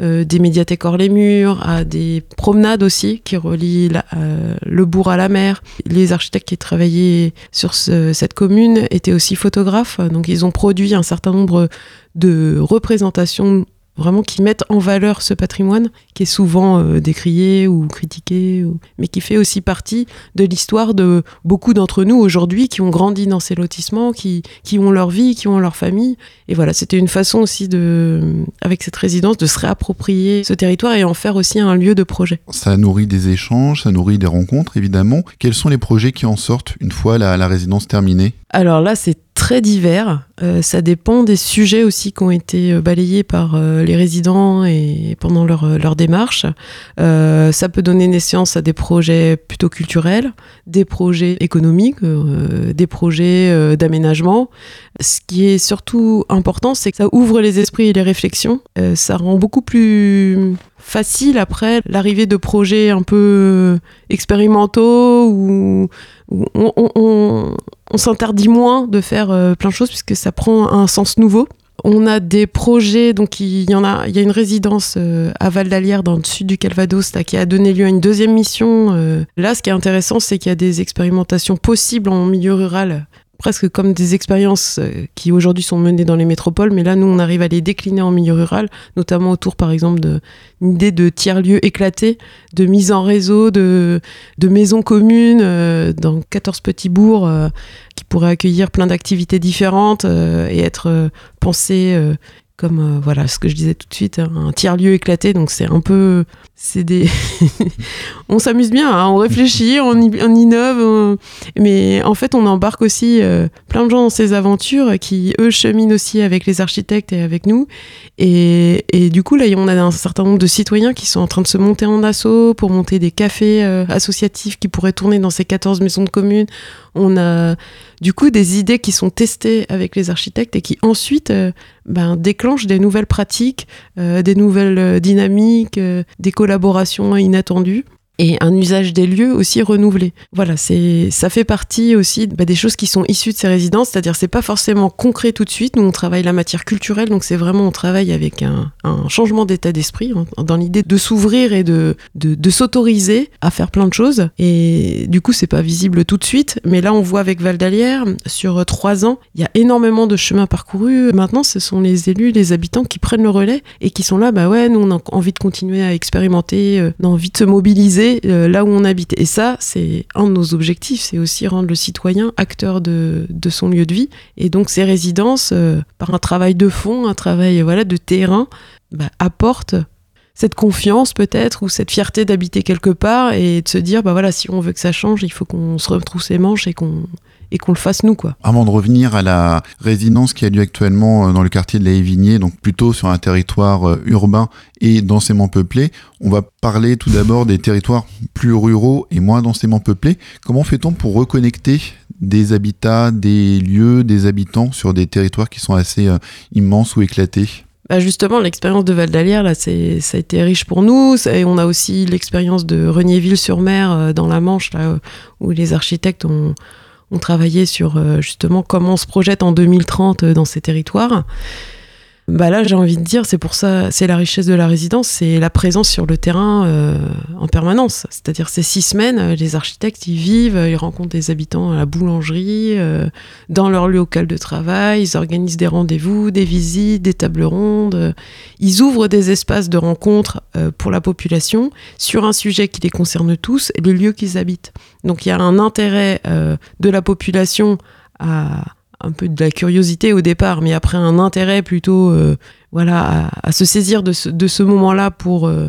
des 0.00 0.38
médiathèques 0.38 0.84
hors 0.84 0.96
les 0.96 1.08
murs, 1.08 1.60
à 1.66 1.84
des 1.84 2.22
promenades 2.36 2.82
aussi 2.82 3.20
qui 3.24 3.36
relient 3.36 3.90
le 4.64 4.84
bourg 4.84 5.10
à 5.10 5.16
la 5.16 5.28
mer. 5.28 5.62
Les 5.86 6.12
architectes 6.12 6.48
qui 6.48 6.58
travaillaient 6.58 7.32
sur 7.52 7.74
ce- 7.74 8.12
cette 8.12 8.34
commune 8.34 8.86
étaient 8.90 9.12
aussi 9.12 9.36
photographes, 9.36 10.00
donc 10.00 10.28
ils 10.28 10.44
ont 10.44 10.50
produit 10.50 10.94
un 10.94 11.02
certain 11.02 11.32
nombre 11.32 11.68
de 12.14 12.58
représentations 12.60 13.66
vraiment 13.96 14.22
qui 14.22 14.42
mettent 14.42 14.64
en 14.70 14.78
valeur 14.80 15.22
ce 15.22 15.34
patrimoine 15.34 15.88
qui 16.14 16.24
est 16.24 16.26
souvent 16.26 16.80
euh, 16.80 16.98
décrié 17.00 17.68
ou 17.68 17.86
critiqué, 17.86 18.64
ou- 18.64 18.78
mais 18.98 19.06
qui 19.06 19.20
fait 19.20 19.36
aussi 19.36 19.60
partie 19.60 20.06
de 20.34 20.42
l'histoire 20.42 20.94
de 20.94 21.22
beaucoup 21.44 21.74
d'entre 21.74 22.02
nous 22.02 22.16
aujourd'hui 22.16 22.66
qui 22.68 22.80
ont 22.80 22.90
grandi 22.90 23.28
dans 23.28 23.38
ces 23.38 23.54
lotissements, 23.54 24.10
qui, 24.10 24.42
qui 24.64 24.80
ont 24.80 24.90
leur 24.90 25.10
vie, 25.10 25.36
qui 25.36 25.46
ont 25.46 25.60
leur 25.60 25.76
famille. 25.76 26.16
Et 26.48 26.54
voilà, 26.54 26.72
c'était 26.72 26.98
une 26.98 27.06
façon 27.06 27.38
aussi 27.38 27.68
de, 27.68 28.32
avec 28.60 28.82
cette 28.82 28.96
résidence, 28.96 29.36
de 29.36 29.46
se 29.46 29.60
réapproprier 29.60 30.42
ce 30.42 30.54
territoire 30.54 30.94
et 30.94 31.04
en 31.04 31.14
faire 31.14 31.36
aussi 31.36 31.60
un 31.60 31.76
lieu 31.76 31.94
de 31.94 32.02
projet. 32.02 32.40
Ça 32.50 32.76
nourrit 32.76 33.06
des 33.06 33.28
échanges, 33.28 33.84
ça 33.84 33.92
nourrit 33.92 34.18
des 34.18 34.26
rencontres, 34.26 34.76
évidemment. 34.76 35.22
Quels 35.38 35.54
sont 35.54 35.68
les 35.68 35.78
projets 35.78 36.10
qui 36.10 36.26
en 36.26 36.34
sortent 36.36 36.74
une 36.80 36.90
fois 36.90 37.16
la, 37.16 37.36
la 37.36 37.46
résidence 37.46 37.86
terminée? 37.86 38.34
Alors 38.50 38.80
là, 38.80 38.96
c'est 38.96 39.18
très 39.44 39.60
divers. 39.60 40.22
Euh, 40.42 40.62
ça 40.62 40.80
dépend 40.80 41.22
des 41.22 41.36
sujets 41.36 41.84
aussi 41.84 42.12
qui 42.12 42.22
ont 42.22 42.30
été 42.30 42.72
euh, 42.72 42.80
balayés 42.80 43.22
par 43.22 43.56
euh, 43.56 43.84
les 43.84 43.94
résidents 43.94 44.64
et 44.64 45.18
pendant 45.20 45.44
leur, 45.44 45.78
leur 45.78 45.96
démarche. 45.96 46.46
ça 46.96 47.68
peut 47.68 47.82
donner 47.82 48.08
naissance 48.08 48.56
à 48.56 48.62
des 48.62 48.72
projets 48.72 49.36
plutôt 49.36 49.68
culturels, 49.68 50.32
des 50.66 50.86
projets 50.86 51.36
économiques, 51.40 52.02
des 52.02 52.86
projets 52.86 53.76
d'aménagement. 53.76 54.48
Ce 55.00 55.20
qui 55.26 55.46
est 55.46 55.58
surtout 55.58 56.24
important, 56.30 56.74
c'est 56.74 56.90
que 56.90 56.96
ça 56.96 57.08
ouvre 57.12 57.40
les 57.42 57.58
esprits 57.58 57.88
et 57.88 57.92
les 57.92 58.02
réflexions. 58.02 58.60
ça 58.94 59.16
rend 59.16 59.36
beaucoup 59.36 59.62
plus 59.62 60.56
facile 60.84 61.38
après 61.38 61.80
l'arrivée 61.86 62.26
de 62.26 62.36
projets 62.36 62.90
un 62.90 63.02
peu 63.02 63.78
expérimentaux 64.10 65.28
où, 65.30 65.88
on, 66.54 67.56
s'interdit 67.96 68.48
moins 68.48 68.86
de 68.86 69.00
faire 69.00 69.30
euh, 69.30 69.54
plein 69.54 69.70
de 69.70 69.74
choses 69.74 69.88
puisque 69.88 70.16
ça 70.16 70.32
prend 70.32 70.72
un 70.72 70.86
sens 70.86 71.18
nouveau. 71.18 71.48
On 71.82 72.06
a 72.06 72.20
des 72.20 72.46
projets, 72.46 73.12
donc 73.12 73.40
il 73.40 73.68
y 73.70 73.74
en 73.74 73.84
a, 73.84 74.06
il 74.08 74.16
y 74.16 74.18
a 74.18 74.22
une 74.22 74.30
résidence 74.30 74.94
euh, 74.96 75.32
à 75.38 75.50
Val 75.50 75.68
d'Alière 75.68 76.02
dans 76.02 76.16
le 76.16 76.24
sud 76.24 76.46
du 76.46 76.56
Calvados 76.56 77.12
qui 77.26 77.36
a 77.36 77.46
donné 77.46 77.72
lieu 77.72 77.84
à 77.84 77.88
une 77.88 78.00
deuxième 78.00 78.32
mission. 78.32 78.92
Euh. 78.92 79.24
Là, 79.36 79.54
ce 79.54 79.62
qui 79.62 79.70
est 79.70 79.72
intéressant, 79.72 80.20
c'est 80.20 80.38
qu'il 80.38 80.50
y 80.50 80.52
a 80.52 80.56
des 80.56 80.80
expérimentations 80.80 81.56
possibles 81.56 82.10
en 82.10 82.26
milieu 82.26 82.54
rural 82.54 83.06
presque 83.38 83.68
comme 83.68 83.92
des 83.92 84.14
expériences 84.14 84.78
euh, 84.78 85.06
qui 85.14 85.32
aujourd'hui 85.32 85.62
sont 85.62 85.78
menées 85.78 86.04
dans 86.04 86.16
les 86.16 86.24
métropoles, 86.24 86.72
mais 86.72 86.82
là, 86.82 86.96
nous, 86.96 87.06
on 87.06 87.18
arrive 87.18 87.42
à 87.42 87.48
les 87.48 87.60
décliner 87.60 88.02
en 88.02 88.10
milieu 88.10 88.32
rural, 88.32 88.68
notamment 88.96 89.30
autour, 89.30 89.56
par 89.56 89.70
exemple, 89.70 90.00
d'une 90.00 90.20
idée 90.72 90.92
de 90.92 91.08
tiers-lieux 91.08 91.64
éclatés, 91.64 92.18
de 92.54 92.66
mise 92.66 92.92
en 92.92 93.02
réseau, 93.02 93.50
de, 93.50 94.00
maisons 94.42 94.82
communes 94.82 95.40
euh, 95.42 95.92
dans 95.92 96.20
14 96.30 96.60
petits 96.60 96.88
bourgs 96.88 97.26
euh, 97.26 97.48
qui 97.96 98.04
pourraient 98.04 98.30
accueillir 98.30 98.70
plein 98.70 98.86
d'activités 98.86 99.38
différentes 99.38 100.04
et 100.04 100.60
être 100.60 101.10
pensées 101.40 101.96
comme 102.56 103.00
voilà 103.02 103.26
ce 103.26 103.38
que 103.38 103.48
je 103.48 103.54
disais 103.54 103.74
tout 103.74 103.88
de 103.88 103.94
suite, 103.94 104.18
hein, 104.18 104.30
un 104.34 104.52
tiers 104.52 104.76
lieu 104.76 104.94
éclaté. 104.94 105.32
Donc 105.32 105.50
c'est 105.50 105.66
un 105.66 105.80
peu, 105.80 106.24
c'est 106.56 106.84
des, 106.84 107.08
on 108.28 108.38
s'amuse 108.38 108.70
bien, 108.70 108.88
hein, 108.88 109.08
on 109.08 109.16
réfléchit, 109.16 109.80
on, 109.80 110.00
innove, 110.00 111.18
mais 111.58 112.00
en 112.04 112.14
fait 112.14 112.34
on 112.34 112.46
embarque 112.46 112.80
aussi 112.82 113.20
euh, 113.20 113.48
plein 113.68 113.84
de 113.84 113.90
gens 113.90 114.04
dans 114.04 114.10
ces 114.10 114.32
aventures 114.32 114.98
qui 115.00 115.34
eux 115.40 115.50
cheminent 115.50 115.92
aussi 115.92 116.22
avec 116.22 116.46
les 116.46 116.60
architectes 116.60 117.12
et 117.12 117.22
avec 117.22 117.46
nous. 117.46 117.66
Et, 118.18 118.84
et, 118.92 119.10
du 119.10 119.24
coup 119.24 119.34
là 119.34 119.46
on 119.56 119.66
a 119.66 119.74
un 119.74 119.90
certain 119.90 120.22
nombre 120.22 120.38
de 120.38 120.46
citoyens 120.46 120.94
qui 120.94 121.06
sont 121.06 121.20
en 121.20 121.26
train 121.26 121.42
de 121.42 121.48
se 121.48 121.58
monter 121.58 121.86
en 121.86 122.04
assaut 122.04 122.54
pour 122.54 122.70
monter 122.70 123.00
des 123.00 123.10
cafés 123.10 123.64
euh, 123.64 123.84
associatifs 123.88 124.58
qui 124.58 124.68
pourraient 124.68 124.92
tourner 124.92 125.18
dans 125.18 125.30
ces 125.30 125.44
14 125.44 125.80
maisons 125.80 126.04
de 126.04 126.10
communes. 126.10 126.46
On 126.94 127.16
a 127.16 127.56
du 128.00 128.12
coup 128.12 128.30
des 128.30 128.58
idées 128.58 128.78
qui 128.78 128.92
sont 128.92 129.10
testées 129.10 129.66
avec 129.68 129.96
les 129.96 130.10
architectes 130.10 130.54
et 130.54 130.60
qui 130.60 130.78
ensuite 130.82 131.30
euh, 131.30 131.50
ben, 131.86 132.16
déclenchent 132.16 132.66
des 132.66 132.78
nouvelles 132.78 133.06
pratiques, 133.06 133.66
des 133.96 134.34
nouvelles 134.34 135.00
dynamiques, 135.00 135.78
des 135.78 136.32
collaborations 136.44 137.16
inattendues 137.20 137.84
et 138.18 138.36
un 138.40 138.54
usage 138.54 138.92
des 138.92 139.06
lieux 139.06 139.32
aussi 139.32 139.62
renouvelé. 139.62 140.12
Voilà, 140.32 140.56
c'est 140.56 141.08
ça 141.10 141.30
fait 141.30 141.44
partie 141.44 141.96
aussi 141.96 142.26
bah, 142.26 142.44
des 142.44 142.54
choses 142.54 142.76
qui 142.76 142.86
sont 142.86 143.04
issues 143.08 143.32
de 143.32 143.36
ces 143.36 143.48
résidences, 143.48 143.90
c'est-à-dire 143.90 144.14
c'est 144.14 144.28
pas 144.28 144.42
forcément 144.42 144.88
concret 144.90 145.32
tout 145.32 145.44
de 145.44 145.50
suite. 145.50 145.76
Nous 145.76 145.82
on 145.82 145.90
travaille 145.90 146.22
la 146.22 146.32
matière 146.32 146.64
culturelle, 146.64 147.08
donc 147.08 147.24
c'est 147.24 147.36
vraiment 147.36 147.66
on 147.66 147.72
travaille 147.72 148.12
avec 148.12 148.42
un, 148.42 148.72
changement 149.08 149.44
d'état 149.44 149.72
d'esprit 149.72 150.12
hein, 150.14 150.26
dans 150.42 150.56
l'idée 150.56 150.82
de 150.82 150.96
s'ouvrir 150.96 151.52
et 151.52 151.64
de, 151.64 151.96
de, 152.14 152.50
s'autoriser 152.50 153.30
à 153.40 153.50
faire 153.50 153.70
plein 153.70 153.88
de 153.88 153.92
choses. 153.92 154.28
Et 154.38 155.06
du 155.08 155.20
coup 155.20 155.32
c'est 155.32 155.46
pas 155.46 155.62
visible 155.62 156.04
tout 156.04 156.16
de 156.16 156.24
suite, 156.24 156.60
mais 156.64 156.80
là 156.80 156.94
on 156.94 157.00
voit 157.00 157.20
avec 157.20 157.40
Val 157.40 157.58
d'Alière 157.58 158.04
sur 158.26 158.64
trois 158.64 159.04
ans, 159.04 159.18
il 159.34 159.40
y 159.40 159.44
a 159.44 159.50
énormément 159.54 160.06
de 160.06 160.16
chemins 160.16 160.46
parcourus. 160.46 161.12
Maintenant 161.12 161.42
ce 161.42 161.58
sont 161.58 161.80
les 161.80 162.08
élus, 162.10 162.30
les 162.30 162.52
habitants 162.52 162.84
qui 162.84 162.98
prennent 162.98 163.22
le 163.22 163.30
relais 163.30 163.62
et 163.80 163.90
qui 163.90 164.02
sont 164.02 164.18
là, 164.18 164.30
bah 164.32 164.48
ouais, 164.48 164.68
nous 164.68 164.80
on 164.80 164.94
a 164.94 165.00
envie 165.12 165.32
de 165.32 165.38
continuer 165.38 165.82
à 165.82 165.92
expérimenter, 165.92 166.80
euh, 166.80 166.92
on 167.02 167.08
a 167.08 167.10
envie 167.10 167.30
de 167.30 167.36
se 167.36 167.44
mobiliser 167.44 168.03
euh, 168.24 168.48
là 168.48 168.64
où 168.64 168.68
on 168.68 168.84
habite. 168.84 169.18
Et 169.18 169.24
ça, 169.24 169.56
c'est 169.60 170.06
un 170.14 170.26
de 170.26 170.32
nos 170.32 170.54
objectifs, 170.54 171.00
c'est 171.00 171.18
aussi 171.18 171.46
rendre 171.46 171.68
le 171.68 171.74
citoyen 171.74 172.32
acteur 172.36 172.80
de, 172.80 173.26
son 173.48 173.68
lieu 173.68 173.86
de 173.86 173.94
vie. 173.94 174.10
Et 174.36 174.50
donc 174.50 174.70
ces 174.70 174.84
résidences, 174.84 175.50
euh, 175.52 175.80
par 175.98 176.14
un 176.14 176.18
travail 176.18 176.54
de 176.54 176.68
fond, 176.68 177.06
un 177.06 177.14
travail 177.14 177.62
voilà 177.62 177.84
de 177.84 177.96
terrain, 177.96 178.48
bah, 178.92 179.10
apportent 179.18 179.76
cette 180.34 180.54
confiance 180.54 181.12
peut-être 181.12 181.62
ou 181.62 181.68
cette 181.68 181.90
fierté 181.90 182.24
d'habiter 182.24 182.62
quelque 182.62 182.90
part 182.90 183.32
et 183.34 183.62
de 183.62 183.68
se 183.68 183.78
dire 183.78 184.02
bah 184.02 184.12
voilà 184.12 184.32
si 184.32 184.50
on 184.50 184.58
veut 184.58 184.72
que 184.72 184.80
ça 184.80 184.90
change 184.90 185.22
il 185.22 185.30
faut 185.30 185.44
qu'on 185.44 185.78
se 185.78 185.88
retrousse 185.90 186.30
les 186.30 186.38
manches 186.38 186.66
et 186.66 186.74
qu'on 186.74 187.04
et 187.50 187.58
qu'on 187.58 187.72
le 187.72 187.78
fasse 187.78 188.02
nous 188.02 188.14
quoi. 188.14 188.36
Avant 188.42 188.64
de 188.64 188.70
revenir 188.70 189.14
à 189.14 189.22
la 189.22 189.62
résidence 189.80 190.32
qui 190.32 190.44
a 190.44 190.50
lieu 190.50 190.60
actuellement 190.60 191.28
euh, 191.28 191.32
dans 191.32 191.42
le 191.42 191.48
quartier 191.48 191.78
de 191.78 191.84
la 191.84 191.92
Évigné, 191.92 192.38
donc 192.38 192.58
plutôt 192.60 192.92
sur 192.92 193.08
un 193.08 193.18
territoire 193.18 193.88
euh, 193.88 194.02
urbain 194.06 194.48
et 194.80 195.02
densément 195.02 195.48
peuplé, 195.48 195.92
on 196.20 196.30
va 196.30 196.42
parler 196.42 196.96
tout 196.96 197.10
d'abord 197.10 197.46
des 197.46 197.58
territoires 197.58 198.06
plus 198.34 198.52
ruraux 198.52 199.06
et 199.10 199.20
moins 199.20 199.42
densément 199.42 199.80
peuplés. 199.80 200.18
Comment 200.44 200.64
fait-on 200.64 200.92
pour 200.92 201.14
reconnecter 201.14 201.80
des 202.20 202.52
habitats, 202.52 203.10
des 203.10 203.60
lieux, 203.60 204.04
des 204.04 204.26
habitants 204.26 204.72
sur 204.72 204.94
des 204.94 205.06
territoires 205.06 205.48
qui 205.48 205.60
sont 205.60 205.74
assez 205.74 206.08
euh, 206.08 206.18
immenses 206.52 206.96
ou 206.96 207.02
éclatés? 207.02 207.48
Bah 207.90 208.00
justement, 208.00 208.40
l'expérience 208.40 208.86
de 208.86 208.94
Val 208.94 209.10
d'Alière, 209.10 209.42
là, 209.42 209.54
ça 209.54 209.70
a 209.70 210.16
été 210.16 210.42
riche 210.42 210.64
pour 210.64 210.80
nous. 210.80 211.16
Et 211.28 211.44
on 211.44 211.58
a 211.58 211.66
aussi 211.66 212.06
l'expérience 212.06 212.64
de 212.64 212.86
Regniéville-sur-Mer 212.86 214.14
dans 214.14 214.26
la 214.26 214.40
Manche, 214.40 214.72
là, 214.72 214.98
où 215.40 215.50
les 215.50 215.74
architectes 215.74 216.24
ont, 216.24 216.54
on 217.10 217.18
travaillait 217.18 217.66
sur 217.66 217.96
euh, 217.96 218.20
justement 218.20 218.62
comment 218.62 218.94
on 218.94 218.96
se 218.96 219.06
projette 219.06 219.42
en 219.42 219.52
2030 219.52 220.22
euh, 220.22 220.34
dans 220.34 220.44
ces 220.44 220.60
territoires. 220.60 221.24
Bah 222.26 222.48
là, 222.48 222.64
j'ai 222.64 222.74
envie 222.74 222.96
de 222.96 223.02
dire, 223.02 223.26
c'est 223.26 223.36
pour 223.36 223.52
ça, 223.52 223.90
c'est 223.90 224.06
la 224.06 224.16
richesse 224.16 224.46
de 224.46 224.54
la 224.54 224.66
résidence, 224.66 225.08
c'est 225.08 225.38
la 225.38 225.50
présence 225.50 225.90
sur 225.90 226.06
le 226.06 226.16
terrain 226.16 226.66
euh, 226.66 226.96
en 227.38 227.48
permanence. 227.48 228.06
C'est-à-dire 228.08 228.48
ces 228.48 228.62
six 228.62 228.80
semaines, 228.80 229.34
les 229.34 229.56
architectes, 229.56 230.06
ils 230.06 230.16
vivent, 230.16 230.64
ils 230.66 230.76
rencontrent 230.76 231.10
des 231.10 231.30
habitants 231.30 231.72
à 231.72 231.76
la 231.76 231.86
boulangerie, 231.86 232.78
dans 233.50 233.68
leur 233.68 233.88
local 233.88 234.26
de 234.26 234.36
travail, 234.38 235.02
ils 235.02 235.16
organisent 235.18 235.58
des 235.58 235.66
rendez-vous, 235.66 236.30
des 236.30 236.46
visites, 236.46 237.02
des 237.02 237.12
tables 237.12 237.44
rondes. 237.44 238.14
Ils 238.58 238.80
ouvrent 238.80 239.08
des 239.08 239.30
espaces 239.30 239.68
de 239.68 239.76
rencontre 239.76 240.42
pour 240.78 240.90
la 240.90 241.02
population 241.02 241.70
sur 241.98 242.24
un 242.24 242.32
sujet 242.32 242.68
qui 242.68 242.80
les 242.80 242.90
concerne 242.90 243.36
tous, 243.36 243.72
les 243.82 243.92
lieux 243.92 244.12
qu'ils 244.12 244.38
habitent. 244.38 244.72
Donc 245.04 245.26
il 245.26 245.28
y 245.28 245.32
a 245.32 245.38
un 245.38 245.58
intérêt 245.58 246.20
euh, 246.26 246.56
de 246.80 246.90
la 246.90 247.02
population 247.02 247.78
à 248.18 248.64
un 249.04 249.12
peu 249.12 249.28
de 249.28 249.44
la 249.44 249.50
curiosité 249.50 250.12
au 250.12 250.20
départ, 250.20 250.62
mais 250.62 250.72
après 250.72 250.98
un 250.98 251.18
intérêt 251.18 251.62
plutôt 251.62 252.10
euh, 252.10 252.36
voilà, 252.72 253.30
à, 253.42 253.52
se 253.52 253.64
saisir 253.64 254.02
de 254.02 254.12
ce, 254.12 254.62
moment-là 254.62 255.10
pour... 255.10 255.46
Euh, 255.46 255.68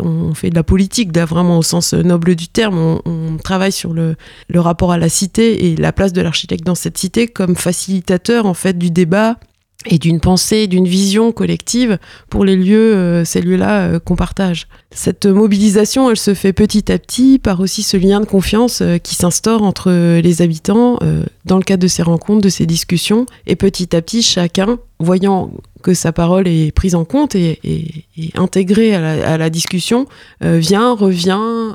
on 0.00 0.34
fait 0.34 0.50
de 0.50 0.56
la 0.56 0.64
politique, 0.64 1.16
vraiment 1.16 1.58
au 1.58 1.62
sens 1.62 1.94
noble 1.94 2.34
du 2.34 2.48
terme. 2.48 2.98
On, 3.04 3.36
travaille 3.36 3.70
sur 3.70 3.94
le, 3.94 4.16
le, 4.48 4.60
rapport 4.60 4.90
à 4.90 4.98
la 4.98 5.08
cité 5.08 5.66
et 5.66 5.76
la 5.76 5.92
place 5.92 6.12
de 6.12 6.20
l'architecte 6.20 6.64
dans 6.64 6.74
cette 6.74 6.98
cité 6.98 7.28
comme 7.28 7.54
facilitateur 7.54 8.46
en 8.46 8.54
fait 8.54 8.76
du 8.76 8.90
débat 8.90 9.36
et 9.86 9.98
d'une 9.98 10.18
pensée, 10.18 10.66
d'une 10.66 10.88
vision 10.88 11.30
collective 11.30 11.98
pour 12.30 12.44
les 12.44 12.56
lieux, 12.56 12.94
euh, 12.94 13.24
ces 13.24 13.40
lieux-là 13.40 13.82
euh, 13.82 13.98
qu'on 14.00 14.16
partage. 14.16 14.66
Cette 14.90 15.26
mobilisation, 15.26 16.10
elle 16.10 16.16
se 16.16 16.34
fait 16.34 16.52
petit 16.52 16.90
à 16.90 16.98
petit 16.98 17.38
par 17.38 17.60
aussi 17.60 17.84
ce 17.84 17.96
lien 17.96 18.18
de 18.18 18.24
confiance 18.24 18.80
euh, 18.82 18.98
qui 18.98 19.14
s'instaure 19.14 19.62
entre 19.62 20.18
les 20.18 20.42
habitants 20.42 20.98
dans 21.44 21.58
le 21.58 21.62
cadre 21.62 21.82
de 21.82 21.88
ces 21.88 22.02
rencontres, 22.02 22.40
de 22.42 22.48
ces 22.48 22.66
discussions, 22.66 23.26
et 23.46 23.56
petit 23.56 23.94
à 23.94 24.02
petit, 24.02 24.22
chacun, 24.22 24.78
voyant 24.98 25.52
que 25.82 25.94
sa 25.94 26.12
parole 26.12 26.48
est 26.48 26.72
prise 26.72 26.94
en 26.94 27.04
compte 27.04 27.34
et, 27.34 27.60
intégrée 28.34 28.94
à 28.94 29.38
la, 29.38 29.50
discussion, 29.50 30.06
vient, 30.40 30.94
revient, 30.94 31.74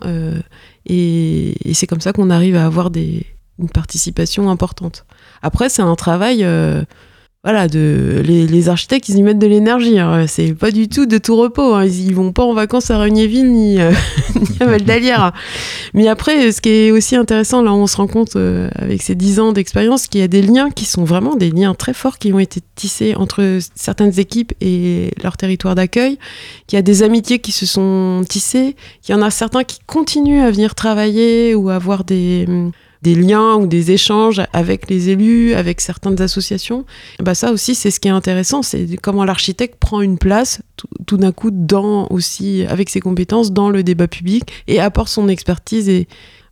et, 0.85 1.53
c'est 1.73 1.87
comme 1.87 2.01
ça 2.01 2.13
qu'on 2.13 2.29
arrive 2.29 2.55
à 2.55 2.65
avoir 2.65 2.91
une 2.95 3.69
participation 3.69 4.49
importante. 4.49 5.05
Après, 5.41 5.69
c'est 5.69 5.81
un 5.81 5.95
travail 5.95 6.45
voilà, 7.45 7.67
de, 7.67 8.21
les, 8.23 8.69
architectes, 8.69 9.09
ils 9.09 9.17
y 9.17 9.23
mettent 9.23 9.37
de 9.37 9.47
l'énergie. 9.47 9.99
Hein. 9.99 10.27
C'est 10.27 10.53
pas 10.53 10.71
du 10.71 10.87
tout 10.87 11.05
de 11.05 11.17
tout 11.17 11.35
repos. 11.35 11.73
Hein. 11.73 11.83
Ils, 11.85 12.15
vont 12.15 12.31
pas 12.31 12.43
en 12.43 12.53
vacances 12.53 12.89
à 12.89 12.97
Regniéville 12.97 13.51
ni, 13.51 13.81
euh, 13.81 13.91
à 14.61 14.65
Val. 14.65 14.81
Mais 15.93 16.07
après, 16.07 16.53
ce 16.53 16.61
qui 16.61 16.69
est 16.69 16.91
aussi 16.91 17.17
intéressant, 17.17 17.61
là, 17.61 17.73
on 17.73 17.85
se 17.85 17.97
rend 17.97 18.07
compte 18.07 18.37
euh, 18.37 18.69
avec 18.75 19.01
ces 19.01 19.15
dix 19.15 19.41
ans 19.41 19.51
d'expérience 19.51 20.07
qu'il 20.07 20.21
y 20.21 20.23
a 20.23 20.29
des 20.29 20.41
liens 20.41 20.69
qui 20.69 20.85
sont 20.85 21.03
vraiment 21.03 21.35
des 21.35 21.51
liens 21.51 21.73
très 21.73 21.93
forts 21.93 22.17
qui 22.17 22.31
ont 22.31 22.39
été 22.39 22.61
tissés 22.75 23.13
entre 23.15 23.59
certaines 23.75 24.17
équipes 24.21 24.53
et 24.61 25.11
leur 25.21 25.35
territoire 25.35 25.75
d'accueil. 25.75 26.19
Qu'il 26.67 26.77
y 26.77 26.79
a 26.79 26.81
des 26.81 27.03
amitiés 27.03 27.39
qui 27.39 27.51
se 27.51 27.65
sont 27.65 28.21
tissées. 28.29 28.77
Qu'il 29.01 29.15
y 29.15 29.17
en 29.17 29.21
a 29.21 29.31
certains 29.31 29.65
qui 29.65 29.79
continuent 29.85 30.43
à 30.43 30.49
venir 30.49 30.75
travailler 30.75 31.55
ou 31.55 31.69
avoir 31.69 32.05
des 32.05 32.47
des 33.03 33.15
liens 33.15 33.55
ou 33.55 33.67
des 33.67 33.91
échanges 33.91 34.41
avec 34.53 34.89
les 34.89 35.09
élus, 35.09 35.53
avec 35.53 35.81
certaines 35.81 36.21
associations. 36.21 36.85
bah 37.21 37.35
ça 37.35 37.51
aussi, 37.51 37.75
c'est 37.75 37.91
ce 37.91 37.99
qui 37.99 38.07
est 38.07 38.11
intéressant, 38.11 38.63
c'est 38.63 38.95
comment 39.01 39.25
l'architecte 39.25 39.75
prend 39.77 40.01
une 40.01 40.17
place 40.17 40.61
tout, 41.05 41.17
d'un 41.17 41.31
coup 41.31 41.51
dans 41.51 42.07
aussi 42.09 42.65
avec 42.67 42.89
ses 42.89 42.99
compétences 42.99 43.51
dans 43.51 43.69
le 43.69 43.83
débat 43.83 44.07
public 44.07 44.51
et 44.67 44.79
apporte 44.79 45.09
son 45.09 45.27
expertise 45.27 45.87
et 45.89 46.07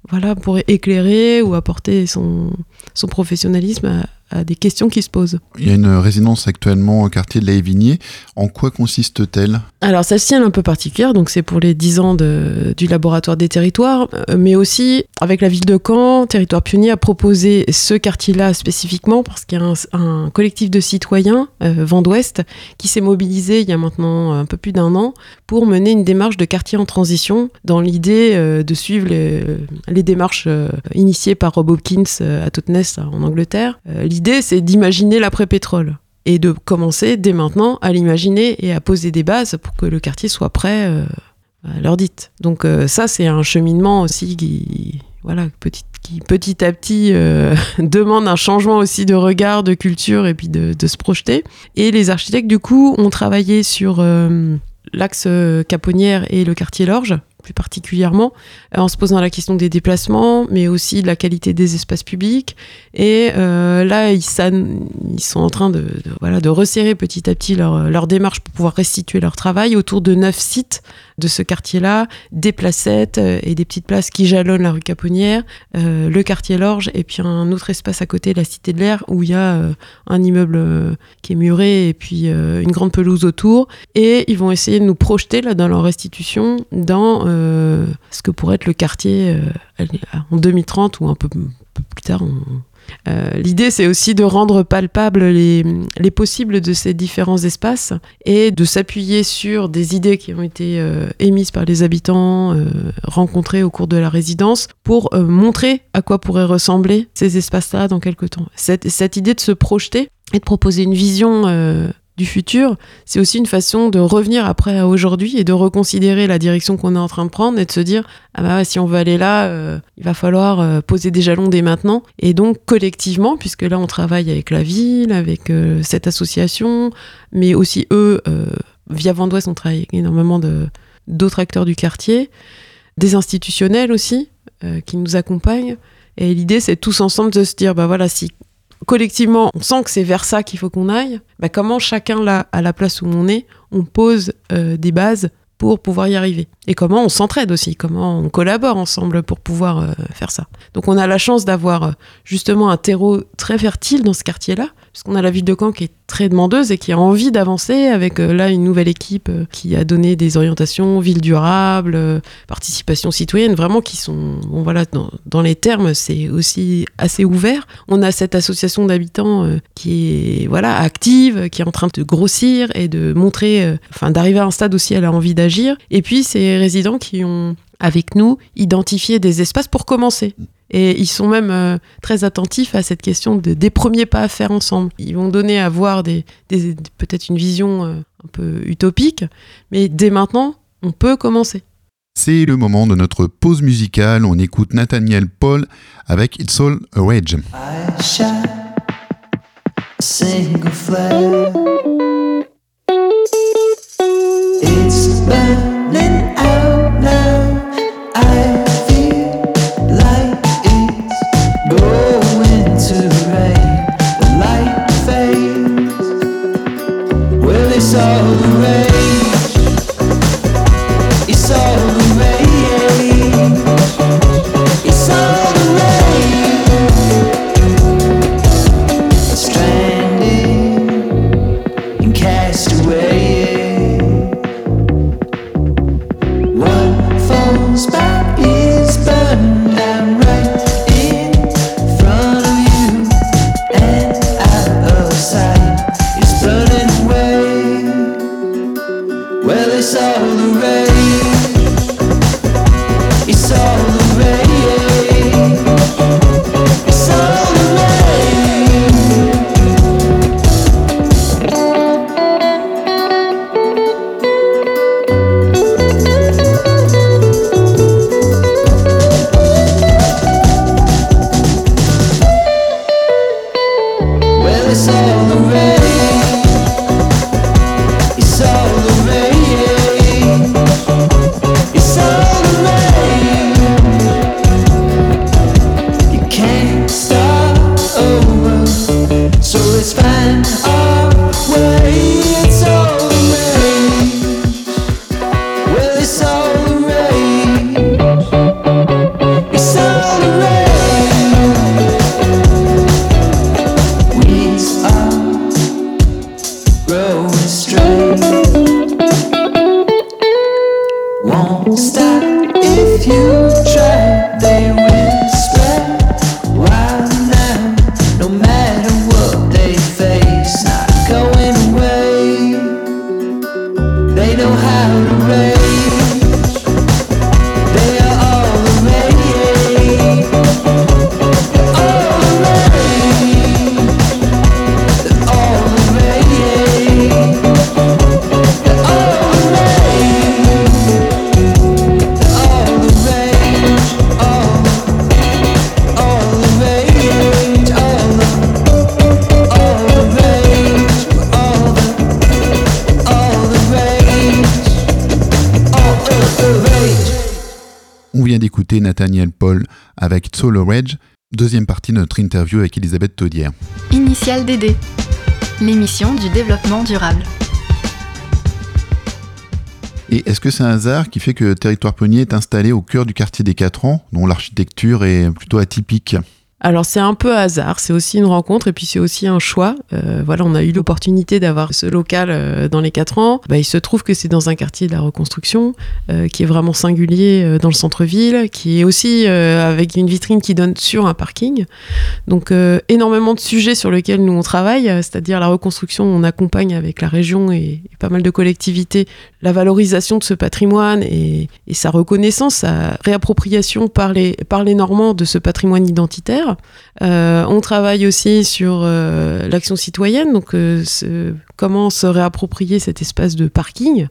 voilà 0.09 0.35
pour 0.35 0.59
éclairer 0.67 1.41
ou 1.41 1.53
apporter 1.53 2.05
son, 2.05 2.51
son 2.93 3.07
professionnalisme 3.07 4.03
des 4.45 4.55
questions 4.55 4.89
qui 4.89 5.01
se 5.01 5.09
posent. 5.09 5.39
Il 5.59 5.67
y 5.67 5.71
a 5.71 5.75
une 5.75 5.97
résidence 5.97 6.47
actuellement 6.47 7.03
au 7.03 7.09
quartier 7.09 7.41
de 7.41 7.45
la 7.45 7.53
Évigné. 7.53 7.99
En 8.35 8.47
quoi 8.47 8.71
consiste-t-elle? 8.71 9.61
Alors 9.81 10.05
celle-ci 10.05 10.33
elle 10.33 10.41
est 10.41 10.45
un 10.45 10.51
peu 10.51 10.63
particulière, 10.63 11.13
donc 11.13 11.29
c'est 11.29 11.41
pour 11.41 11.59
les 11.59 11.73
10 11.73 11.99
ans 11.99 12.15
de, 12.15 12.73
du 12.77 12.87
laboratoire 12.87 13.37
des 13.37 13.49
territoires, 13.49 14.07
euh, 14.13 14.37
mais 14.37 14.55
aussi 14.55 15.05
avec 15.19 15.41
la 15.41 15.47
ville 15.49 15.65
de 15.65 15.79
Caen, 15.85 16.27
Territoire 16.27 16.61
Pionnier 16.61 16.91
a 16.91 16.97
proposé 16.97 17.65
ce 17.71 17.93
quartier-là 17.93 18.53
spécifiquement 18.53 19.23
parce 19.23 19.45
qu'il 19.45 19.59
y 19.59 19.61
a 19.61 19.65
un, 19.65 19.73
un 19.93 20.29
collectif 20.29 20.69
de 20.69 20.79
citoyens, 20.79 21.49
euh, 21.63 21.83
Vent 21.85 22.01
d'Ouest, 22.01 22.43
qui 22.77 22.87
s'est 22.87 23.01
mobilisé 23.01 23.61
il 23.61 23.69
y 23.69 23.73
a 23.73 23.77
maintenant 23.77 24.33
un 24.33 24.45
peu 24.45 24.57
plus 24.57 24.71
d'un 24.71 24.95
an 24.95 25.13
pour 25.47 25.65
mener 25.65 25.91
une 25.91 26.03
démarche 26.03 26.37
de 26.37 26.45
quartier 26.45 26.77
en 26.77 26.85
transition 26.85 27.49
dans 27.65 27.81
l'idée 27.81 28.31
euh, 28.33 28.63
de 28.63 28.73
suivre 28.73 29.07
les, 29.07 29.43
les 29.87 30.03
démarches 30.03 30.45
euh, 30.47 30.69
initiées 30.93 31.35
par 31.35 31.53
Rob 31.53 31.69
Hopkins 31.69 32.03
euh, 32.21 32.45
à 32.45 32.49
Totnes 32.49 32.83
en 32.97 33.23
Angleterre. 33.23 33.79
Euh, 33.89 34.03
l'idée 34.21 34.43
c'est 34.43 34.61
d'imaginer 34.61 35.17
l'après-pétrole 35.17 35.97
et 36.25 36.37
de 36.37 36.51
commencer 36.51 37.17
dès 37.17 37.33
maintenant 37.33 37.79
à 37.81 37.91
l'imaginer 37.91 38.63
et 38.63 38.71
à 38.71 38.79
poser 38.79 39.09
des 39.09 39.23
bases 39.23 39.57
pour 39.59 39.75
que 39.75 39.87
le 39.87 39.99
quartier 39.99 40.29
soit 40.29 40.51
prêt 40.51 40.85
euh, 40.85 41.05
à 41.63 41.79
l'heure 41.81 41.97
dite. 41.97 42.31
Donc 42.39 42.63
euh, 42.63 42.87
ça 42.87 43.07
c'est 43.07 43.25
un 43.25 43.41
cheminement 43.41 44.01
aussi 44.03 44.37
qui 44.37 45.01
voilà 45.23 45.47
petit 45.59 45.85
qui 46.03 46.19
petit 46.19 46.63
à 46.63 46.71
petit 46.71 47.13
euh, 47.13 47.55
demande 47.79 48.27
un 48.27 48.35
changement 48.35 48.77
aussi 48.77 49.07
de 49.07 49.15
regard, 49.15 49.63
de 49.63 49.73
culture 49.73 50.27
et 50.27 50.35
puis 50.35 50.49
de, 50.49 50.73
de 50.77 50.87
se 50.87 50.97
projeter. 50.97 51.43
Et 51.75 51.89
les 51.89 52.11
architectes 52.11 52.47
du 52.47 52.59
coup 52.59 52.93
ont 52.99 53.09
travaillé 53.09 53.63
sur 53.63 54.05
l'axe 54.93 55.27
Caponnière 55.67 56.31
et 56.31 56.45
le 56.45 56.53
quartier 56.53 56.85
Lorge 56.85 57.17
plus 57.41 57.53
particulièrement, 57.53 58.33
euh, 58.77 58.81
en 58.81 58.87
se 58.87 58.97
posant 58.97 59.19
la 59.19 59.29
question 59.29 59.55
des 59.55 59.69
déplacements, 59.69 60.45
mais 60.49 60.67
aussi 60.67 61.01
de 61.01 61.07
la 61.07 61.15
qualité 61.15 61.53
des 61.53 61.75
espaces 61.75 62.03
publics. 62.03 62.55
Et 62.93 63.31
euh, 63.35 63.83
là, 63.83 64.11
ils, 64.11 64.21
sont 64.21 65.39
en 65.39 65.49
train 65.49 65.69
de, 65.69 65.85
resserrer 66.49 66.95
petit 66.95 67.29
à 67.29 67.35
petit 67.35 67.55
leur 67.55 68.07
démarche 68.07 68.39
pour 68.39 68.53
pouvoir 68.53 68.73
restituer 68.73 69.19
leur 69.19 69.35
travail 69.35 69.75
autour 69.75 70.01
de 70.01 70.15
neuf 70.15 70.37
sites 70.37 70.81
de 71.17 71.27
ce 71.27 71.41
quartier-là, 71.41 72.07
des 72.31 72.51
placettes 72.51 73.17
euh, 73.17 73.39
et 73.43 73.55
des 73.55 73.65
petites 73.65 73.85
places 73.85 74.09
qui 74.09 74.25
jalonnent 74.25 74.63
la 74.63 74.71
rue 74.71 74.79
Caponnière, 74.79 75.43
euh, 75.77 76.09
le 76.09 76.23
quartier 76.23 76.57
Lorge, 76.57 76.89
et 76.93 77.03
puis 77.03 77.21
un 77.21 77.51
autre 77.51 77.69
espace 77.69 78.01
à 78.01 78.05
côté, 78.05 78.33
la 78.33 78.43
Cité 78.43 78.73
de 78.73 78.79
l'Air, 78.79 79.03
où 79.07 79.23
il 79.23 79.29
y 79.29 79.33
a 79.33 79.55
euh, 79.55 79.73
un 80.07 80.23
immeuble 80.23 80.97
qui 81.21 81.33
est 81.33 81.35
muré 81.35 81.89
et 81.89 81.93
puis 81.93 82.27
une 82.27 82.71
grande 82.71 82.91
pelouse 82.91 83.25
autour. 83.25 83.67
Et 83.95 84.29
ils 84.31 84.37
vont 84.37 84.51
essayer 84.51 84.79
de 84.79 84.85
nous 84.85 84.95
projeter 84.95 85.41
là, 85.41 85.53
dans 85.53 85.67
leur 85.67 85.83
restitution 85.83 86.57
dans 86.71 87.25
ce 87.25 88.21
que 88.23 88.31
pourrait 88.31 88.55
être 88.55 88.65
le 88.65 88.73
quartier 88.73 89.37
en 90.31 90.37
2030 90.37 90.99
ou 90.99 91.07
un 91.07 91.15
peu, 91.15 91.29
plus 91.29 92.01
tard. 92.03 92.23
L'idée, 93.35 93.71
c'est 93.71 93.87
aussi 93.87 94.15
de 94.15 94.23
rendre 94.23 94.63
palpables 94.63 95.23
les, 95.23 95.63
les 95.97 96.11
possibles 96.11 96.61
de 96.61 96.73
ces 96.73 96.93
différents 96.93 97.37
espaces 97.37 97.93
et 98.25 98.51
de 98.51 98.65
s'appuyer 98.65 99.23
sur 99.23 99.69
des 99.69 99.95
idées 99.95 100.17
qui 100.17 100.33
ont 100.33 100.41
été 100.41 100.79
euh, 100.79 101.09
émises 101.19 101.51
par 101.51 101.65
les 101.65 101.83
habitants, 101.83 102.53
euh, 102.53 102.65
rencontrés 103.03 103.63
au 103.63 103.69
cours 103.69 103.87
de 103.87 103.97
la 103.97 104.09
résidence, 104.09 104.67
pour 104.83 105.13
euh, 105.13 105.25
montrer 105.25 105.81
à 105.93 106.01
quoi 106.01 106.19
pourraient 106.19 106.45
ressembler 106.45 107.07
ces 107.13 107.37
espaces-là 107.37 107.87
dans 107.87 107.99
quelques 107.99 108.31
temps. 108.31 108.45
Cette, 108.55 109.17
idée 109.17 109.33
de 109.33 109.39
se 109.39 109.51
projeter 109.51 110.09
et 110.33 110.39
de 110.39 110.43
proposer 110.43 110.83
une 110.83 110.93
vision 110.93 111.43
euh, 111.47 111.89
du 112.17 112.25
futur, 112.25 112.75
c'est 113.05 113.19
aussi 113.19 113.37
une 113.37 113.45
façon 113.45 113.89
de 113.89 113.99
revenir 113.99 114.45
après 114.45 114.77
à 114.77 114.87
aujourd'hui 114.87 115.37
et 115.37 115.43
de 115.43 115.53
reconsidérer 115.53 116.27
la 116.27 116.39
direction 116.39 116.75
qu'on 116.77 116.95
est 116.95 116.99
en 116.99 117.07
train 117.07 117.25
de 117.25 117.29
prendre 117.29 117.57
et 117.57 117.65
de 117.65 117.71
se 117.71 117.79
dire 117.79 118.07
ah 118.33 118.43
bah 118.43 118.63
si 118.63 118.79
on 118.79 118.85
veut 118.85 118.97
aller 118.97 119.17
là, 119.17 119.45
euh, 119.45 119.79
il 119.97 120.03
va 120.03 120.13
falloir 120.13 120.59
euh, 120.59 120.81
poser 120.81 121.09
des 121.09 121.21
jalons 121.21 121.47
dès 121.47 121.61
maintenant. 121.61 122.03
Et 122.19 122.33
donc 122.33 122.57
collectivement, 122.65 123.37
puisque 123.37 123.63
là 123.63 123.79
on 123.79 123.87
travaille 123.87 124.29
avec 124.29 124.49
la 124.49 124.61
ville, 124.61 125.13
avec 125.13 125.49
euh, 125.49 125.81
cette 125.83 126.05
association, 126.05 126.91
mais 127.31 127.55
aussi 127.55 127.87
eux, 127.91 128.21
via 128.89 129.13
Vendouest, 129.13 129.47
on 129.47 129.53
travaille 129.53 129.79
avec 129.79 129.93
énormément 129.93 130.39
d'autres 131.07 131.39
acteurs 131.39 131.65
du 131.65 131.75
quartier, 131.75 132.29
des 132.97 133.15
institutionnels 133.15 133.91
aussi 133.91 134.29
qui 134.85 134.97
nous 134.97 135.15
accompagnent. 135.15 135.77
Et 136.17 136.33
l'idée, 136.35 136.59
c'est 136.59 136.75
tous 136.75 136.99
ensemble 136.99 137.31
de 137.31 137.45
se 137.45 137.55
dire, 137.55 137.73
bah 137.73 137.87
voilà, 137.87 138.09
si 138.09 138.31
collectivement, 138.85 139.51
on 139.53 139.61
sent 139.61 139.83
que 139.83 139.89
c'est 139.89 140.03
vers 140.03 140.25
ça 140.25 140.43
qu'il 140.43 140.59
faut 140.59 140.69
qu'on 140.69 140.89
aille, 140.89 141.19
bah 141.39 141.49
comment 141.49 141.79
chacun 141.79 142.23
là, 142.23 142.47
à 142.51 142.61
la 142.61 142.73
place 142.73 143.01
où 143.01 143.07
on 143.07 143.27
est, 143.27 143.45
on 143.71 143.83
pose 143.83 144.33
euh, 144.51 144.77
des 144.77 144.91
bases 144.91 145.29
pour 145.57 145.79
pouvoir 145.79 146.07
y 146.07 146.15
arriver? 146.15 146.47
Et 146.67 146.73
comment 146.73 147.03
on 147.03 147.09
s'entraide 147.09 147.51
aussi, 147.51 147.75
comment 147.75 148.19
on 148.19 148.29
collabore 148.29 148.77
ensemble 148.77 149.23
pour 149.23 149.39
pouvoir 149.39 149.79
euh, 149.79 149.91
faire 150.13 150.31
ça? 150.31 150.47
Donc 150.73 150.87
on 150.87 150.97
a 150.97 151.07
la 151.07 151.17
chance 151.17 151.45
d'avoir 151.45 151.83
euh, 151.83 151.91
justement 152.23 152.69
un 152.71 152.77
terreau 152.77 153.21
très 153.37 153.57
fertile 153.57 154.03
dans 154.03 154.13
ce 154.13 154.23
quartier-là, 154.23 154.69
puisqu'on 154.91 155.15
a 155.15 155.21
la 155.21 155.31
ville 155.31 155.43
de 155.43 155.55
Caen 155.57 155.71
qui 155.71 155.85
est 155.85 155.91
très 156.07 156.27
demandeuse 156.27 156.71
et 156.71 156.77
qui 156.77 156.91
a 156.91 156.99
envie 156.99 157.31
d'avancer 157.31 157.87
avec 157.87 158.19
euh, 158.19 158.33
là 158.33 158.49
une 158.49 158.63
nouvelle 158.63 158.89
équipe 158.89 159.29
euh, 159.29 159.45
qui 159.51 159.75
a 159.75 159.85
donné 159.85 160.17
des 160.17 160.35
orientations 160.35 160.99
ville 160.99 161.21
durable, 161.21 161.93
euh, 161.95 162.19
participation 162.47 163.11
citoyenne, 163.11 163.55
vraiment 163.55 163.79
qui 163.79 163.95
sont, 163.95 164.39
bon 164.45 164.61
voilà, 164.63 164.83
dans, 164.85 165.09
dans 165.25 165.41
les 165.41 165.55
termes, 165.55 165.93
c'est 165.93 166.27
aussi 166.27 166.85
assez 166.97 167.23
ouvert. 167.23 167.65
On 167.87 168.01
a 168.01 168.11
cette 168.11 168.35
association 168.35 168.85
d'habitants 168.85 169.49
qui 169.75 170.43
est 170.43 170.47
voilà 170.47 170.77
active, 170.77 171.49
qui 171.49 171.61
est 171.61 171.67
en 171.67 171.71
train 171.71 171.87
de 171.93 172.03
grossir 172.03 172.69
et 172.75 172.87
de 172.87 173.13
montrer, 173.13 173.77
enfin 173.89 174.11
d'arriver 174.11 174.39
à 174.39 174.45
un 174.45 174.51
stade 174.51 174.73
aussi, 174.75 174.93
elle 174.93 175.05
a 175.05 175.11
envie 175.11 175.33
d'agir. 175.33 175.77
Et 175.89 176.01
puis 176.01 176.23
ces 176.23 176.57
résidents 176.57 176.97
qui 176.97 177.23
ont 177.23 177.55
avec 177.81 178.15
nous 178.15 178.37
identifié 178.55 179.19
des 179.19 179.41
espaces 179.41 179.67
pour 179.67 179.85
commencer. 179.85 180.33
Et 180.69 180.97
ils 180.97 181.07
sont 181.07 181.27
même 181.27 181.49
euh, 181.51 181.77
très 182.01 182.23
attentifs 182.23 182.75
à 182.75 182.81
cette 182.81 183.01
question 183.01 183.35
de, 183.35 183.53
des 183.53 183.69
premiers 183.69 184.05
pas 184.05 184.21
à 184.21 184.27
faire 184.29 184.51
ensemble. 184.51 184.91
Ils 184.97 185.15
vont 185.17 185.27
donner 185.27 185.59
à 185.59 185.67
voir 185.67 186.01
des, 186.03 186.23
des- 186.47 186.75
peut-être 186.97 187.27
une 187.27 187.35
vision 187.35 187.83
euh, 187.83 187.93
un 188.23 188.27
peu 188.31 188.61
utopique, 188.65 189.25
mais 189.71 189.89
dès 189.89 190.09
maintenant, 190.09 190.55
on 190.81 190.91
peut 190.93 191.17
commencer. 191.17 191.63
C'est 192.17 192.45
le 192.45 192.55
moment 192.55 192.87
de 192.87 192.95
notre 192.95 193.25
pause 193.27 193.61
musicale. 193.61 194.25
On 194.25 194.37
écoute 194.37 194.73
Nathaniel 194.73 195.27
Paul 195.27 195.65
avec 196.07 196.39
It's 196.39 196.59
All 196.59 196.79
a 196.95 197.01
Rage. 197.01 197.35
I 197.53 198.01
shot 198.01 198.23
a 199.99 200.01
single 200.01 200.69
flare. 200.71 201.51
It's 204.63 205.19
burning 205.21 206.20
écouté 358.13 358.79
Nathaniel 358.79 359.31
Paul 359.31 359.65
avec 359.97 360.29
Solo 360.35 360.65
Rage. 360.65 360.97
Deuxième 361.33 361.65
partie 361.65 361.91
de 361.91 361.97
notre 361.97 362.19
interview 362.19 362.59
avec 362.59 362.77
Elisabeth 362.77 363.15
Taudière. 363.15 363.51
Initial 363.91 364.45
DD, 364.45 364.75
l'émission 365.61 366.13
du 366.13 366.29
développement 366.29 366.83
durable. 366.83 367.23
Et 370.09 370.23
est-ce 370.29 370.41
que 370.41 370.51
c'est 370.51 370.63
un 370.63 370.71
hasard 370.71 371.09
qui 371.09 371.21
fait 371.21 371.33
que 371.33 371.53
Territoire 371.53 371.93
Pionnier 371.93 372.21
est 372.21 372.33
installé 372.33 372.73
au 372.73 372.81
cœur 372.81 373.05
du 373.05 373.13
quartier 373.13 373.43
des 373.43 373.55
4 373.55 373.85
ans, 373.85 374.05
dont 374.11 374.27
l'architecture 374.27 375.05
est 375.05 375.31
plutôt 375.31 375.57
atypique? 375.57 376.17
Alors 376.63 376.85
c'est 376.85 376.99
un 376.99 377.15
peu 377.15 377.35
hasard, 377.35 377.79
c'est 377.79 377.91
aussi 377.91 378.19
une 378.19 378.25
rencontre 378.25 378.67
et 378.67 378.73
puis 378.73 378.85
c'est 378.85 378.99
aussi 378.99 379.27
un 379.27 379.39
choix. 379.39 379.75
Euh, 379.93 380.21
voilà, 380.23 380.45
on 380.45 380.53
a 380.53 380.61
eu 380.61 380.71
l'opportunité 380.71 381.39
d'avoir 381.39 381.73
ce 381.73 381.87
local 381.87 382.29
euh, 382.29 382.69
dans 382.69 382.81
les 382.81 382.91
quatre 382.91 383.17
ans. 383.17 383.41
Bah, 383.49 383.57
il 383.57 383.63
se 383.63 383.77
trouve 383.77 384.03
que 384.03 384.13
c'est 384.13 384.27
dans 384.27 384.47
un 384.47 384.53
quartier 384.53 384.85
de 384.85 384.91
la 384.91 385.01
reconstruction 385.01 385.73
euh, 386.11 386.27
qui 386.27 386.43
est 386.43 386.45
vraiment 386.45 386.73
singulier 386.73 387.57
dans 387.59 387.69
le 387.69 387.73
centre-ville, 387.73 388.47
qui 388.51 388.79
est 388.79 388.83
aussi 388.83 389.25
avec 389.25 389.95
une 389.95 390.07
vitrine 390.07 390.41
qui 390.41 390.53
donne 390.53 390.75
sur 390.77 391.07
un 391.07 391.15
parking. 391.15 391.65
Donc 392.27 392.53
énormément 392.89 393.33
de 393.33 393.39
sujets 393.39 393.75
sur 393.75 393.89
lesquels 393.89 394.23
nous 394.23 394.33
on 394.33 394.43
travaille, 394.43 394.85
c'est-à-dire 394.85 395.39
la 395.39 395.47
reconstruction, 395.47 396.05
on 396.05 396.23
accompagne 396.23 396.75
avec 396.75 397.01
la 397.01 397.07
région 397.07 397.51
et, 397.51 397.81
et 397.83 397.97
pas 397.99 398.09
mal 398.09 398.21
de 398.21 398.29
collectivités 398.29 399.07
la 399.41 399.51
valorisation 399.51 400.17
de 400.17 400.23
ce 400.23 400.33
patrimoine 400.33 401.03
et, 401.03 401.49
et 401.67 401.73
sa 401.73 401.89
reconnaissance, 401.89 402.55
sa 402.55 402.97
réappropriation 403.03 403.87
par 403.87 404.13
les, 404.13 404.33
par 404.49 404.63
les 404.63 404.75
Normands 404.75 405.13
de 405.13 405.25
ce 405.25 405.37
patrimoine 405.37 405.87
identitaire. 405.87 406.50
Euh, 407.01 407.45
on 407.47 407.61
travaille 407.61 408.05
aussi 408.05 408.43
sur 408.43 408.81
euh, 408.83 409.47
l'action 409.47 409.75
citoyenne, 409.75 410.33
donc 410.33 410.53
euh, 410.53 410.83
comment 411.55 411.89
se 411.89 412.07
réapproprier 412.07 412.79
cet 412.79 413.01
espace 413.01 413.35
de 413.35 413.47
parking 413.47 414.07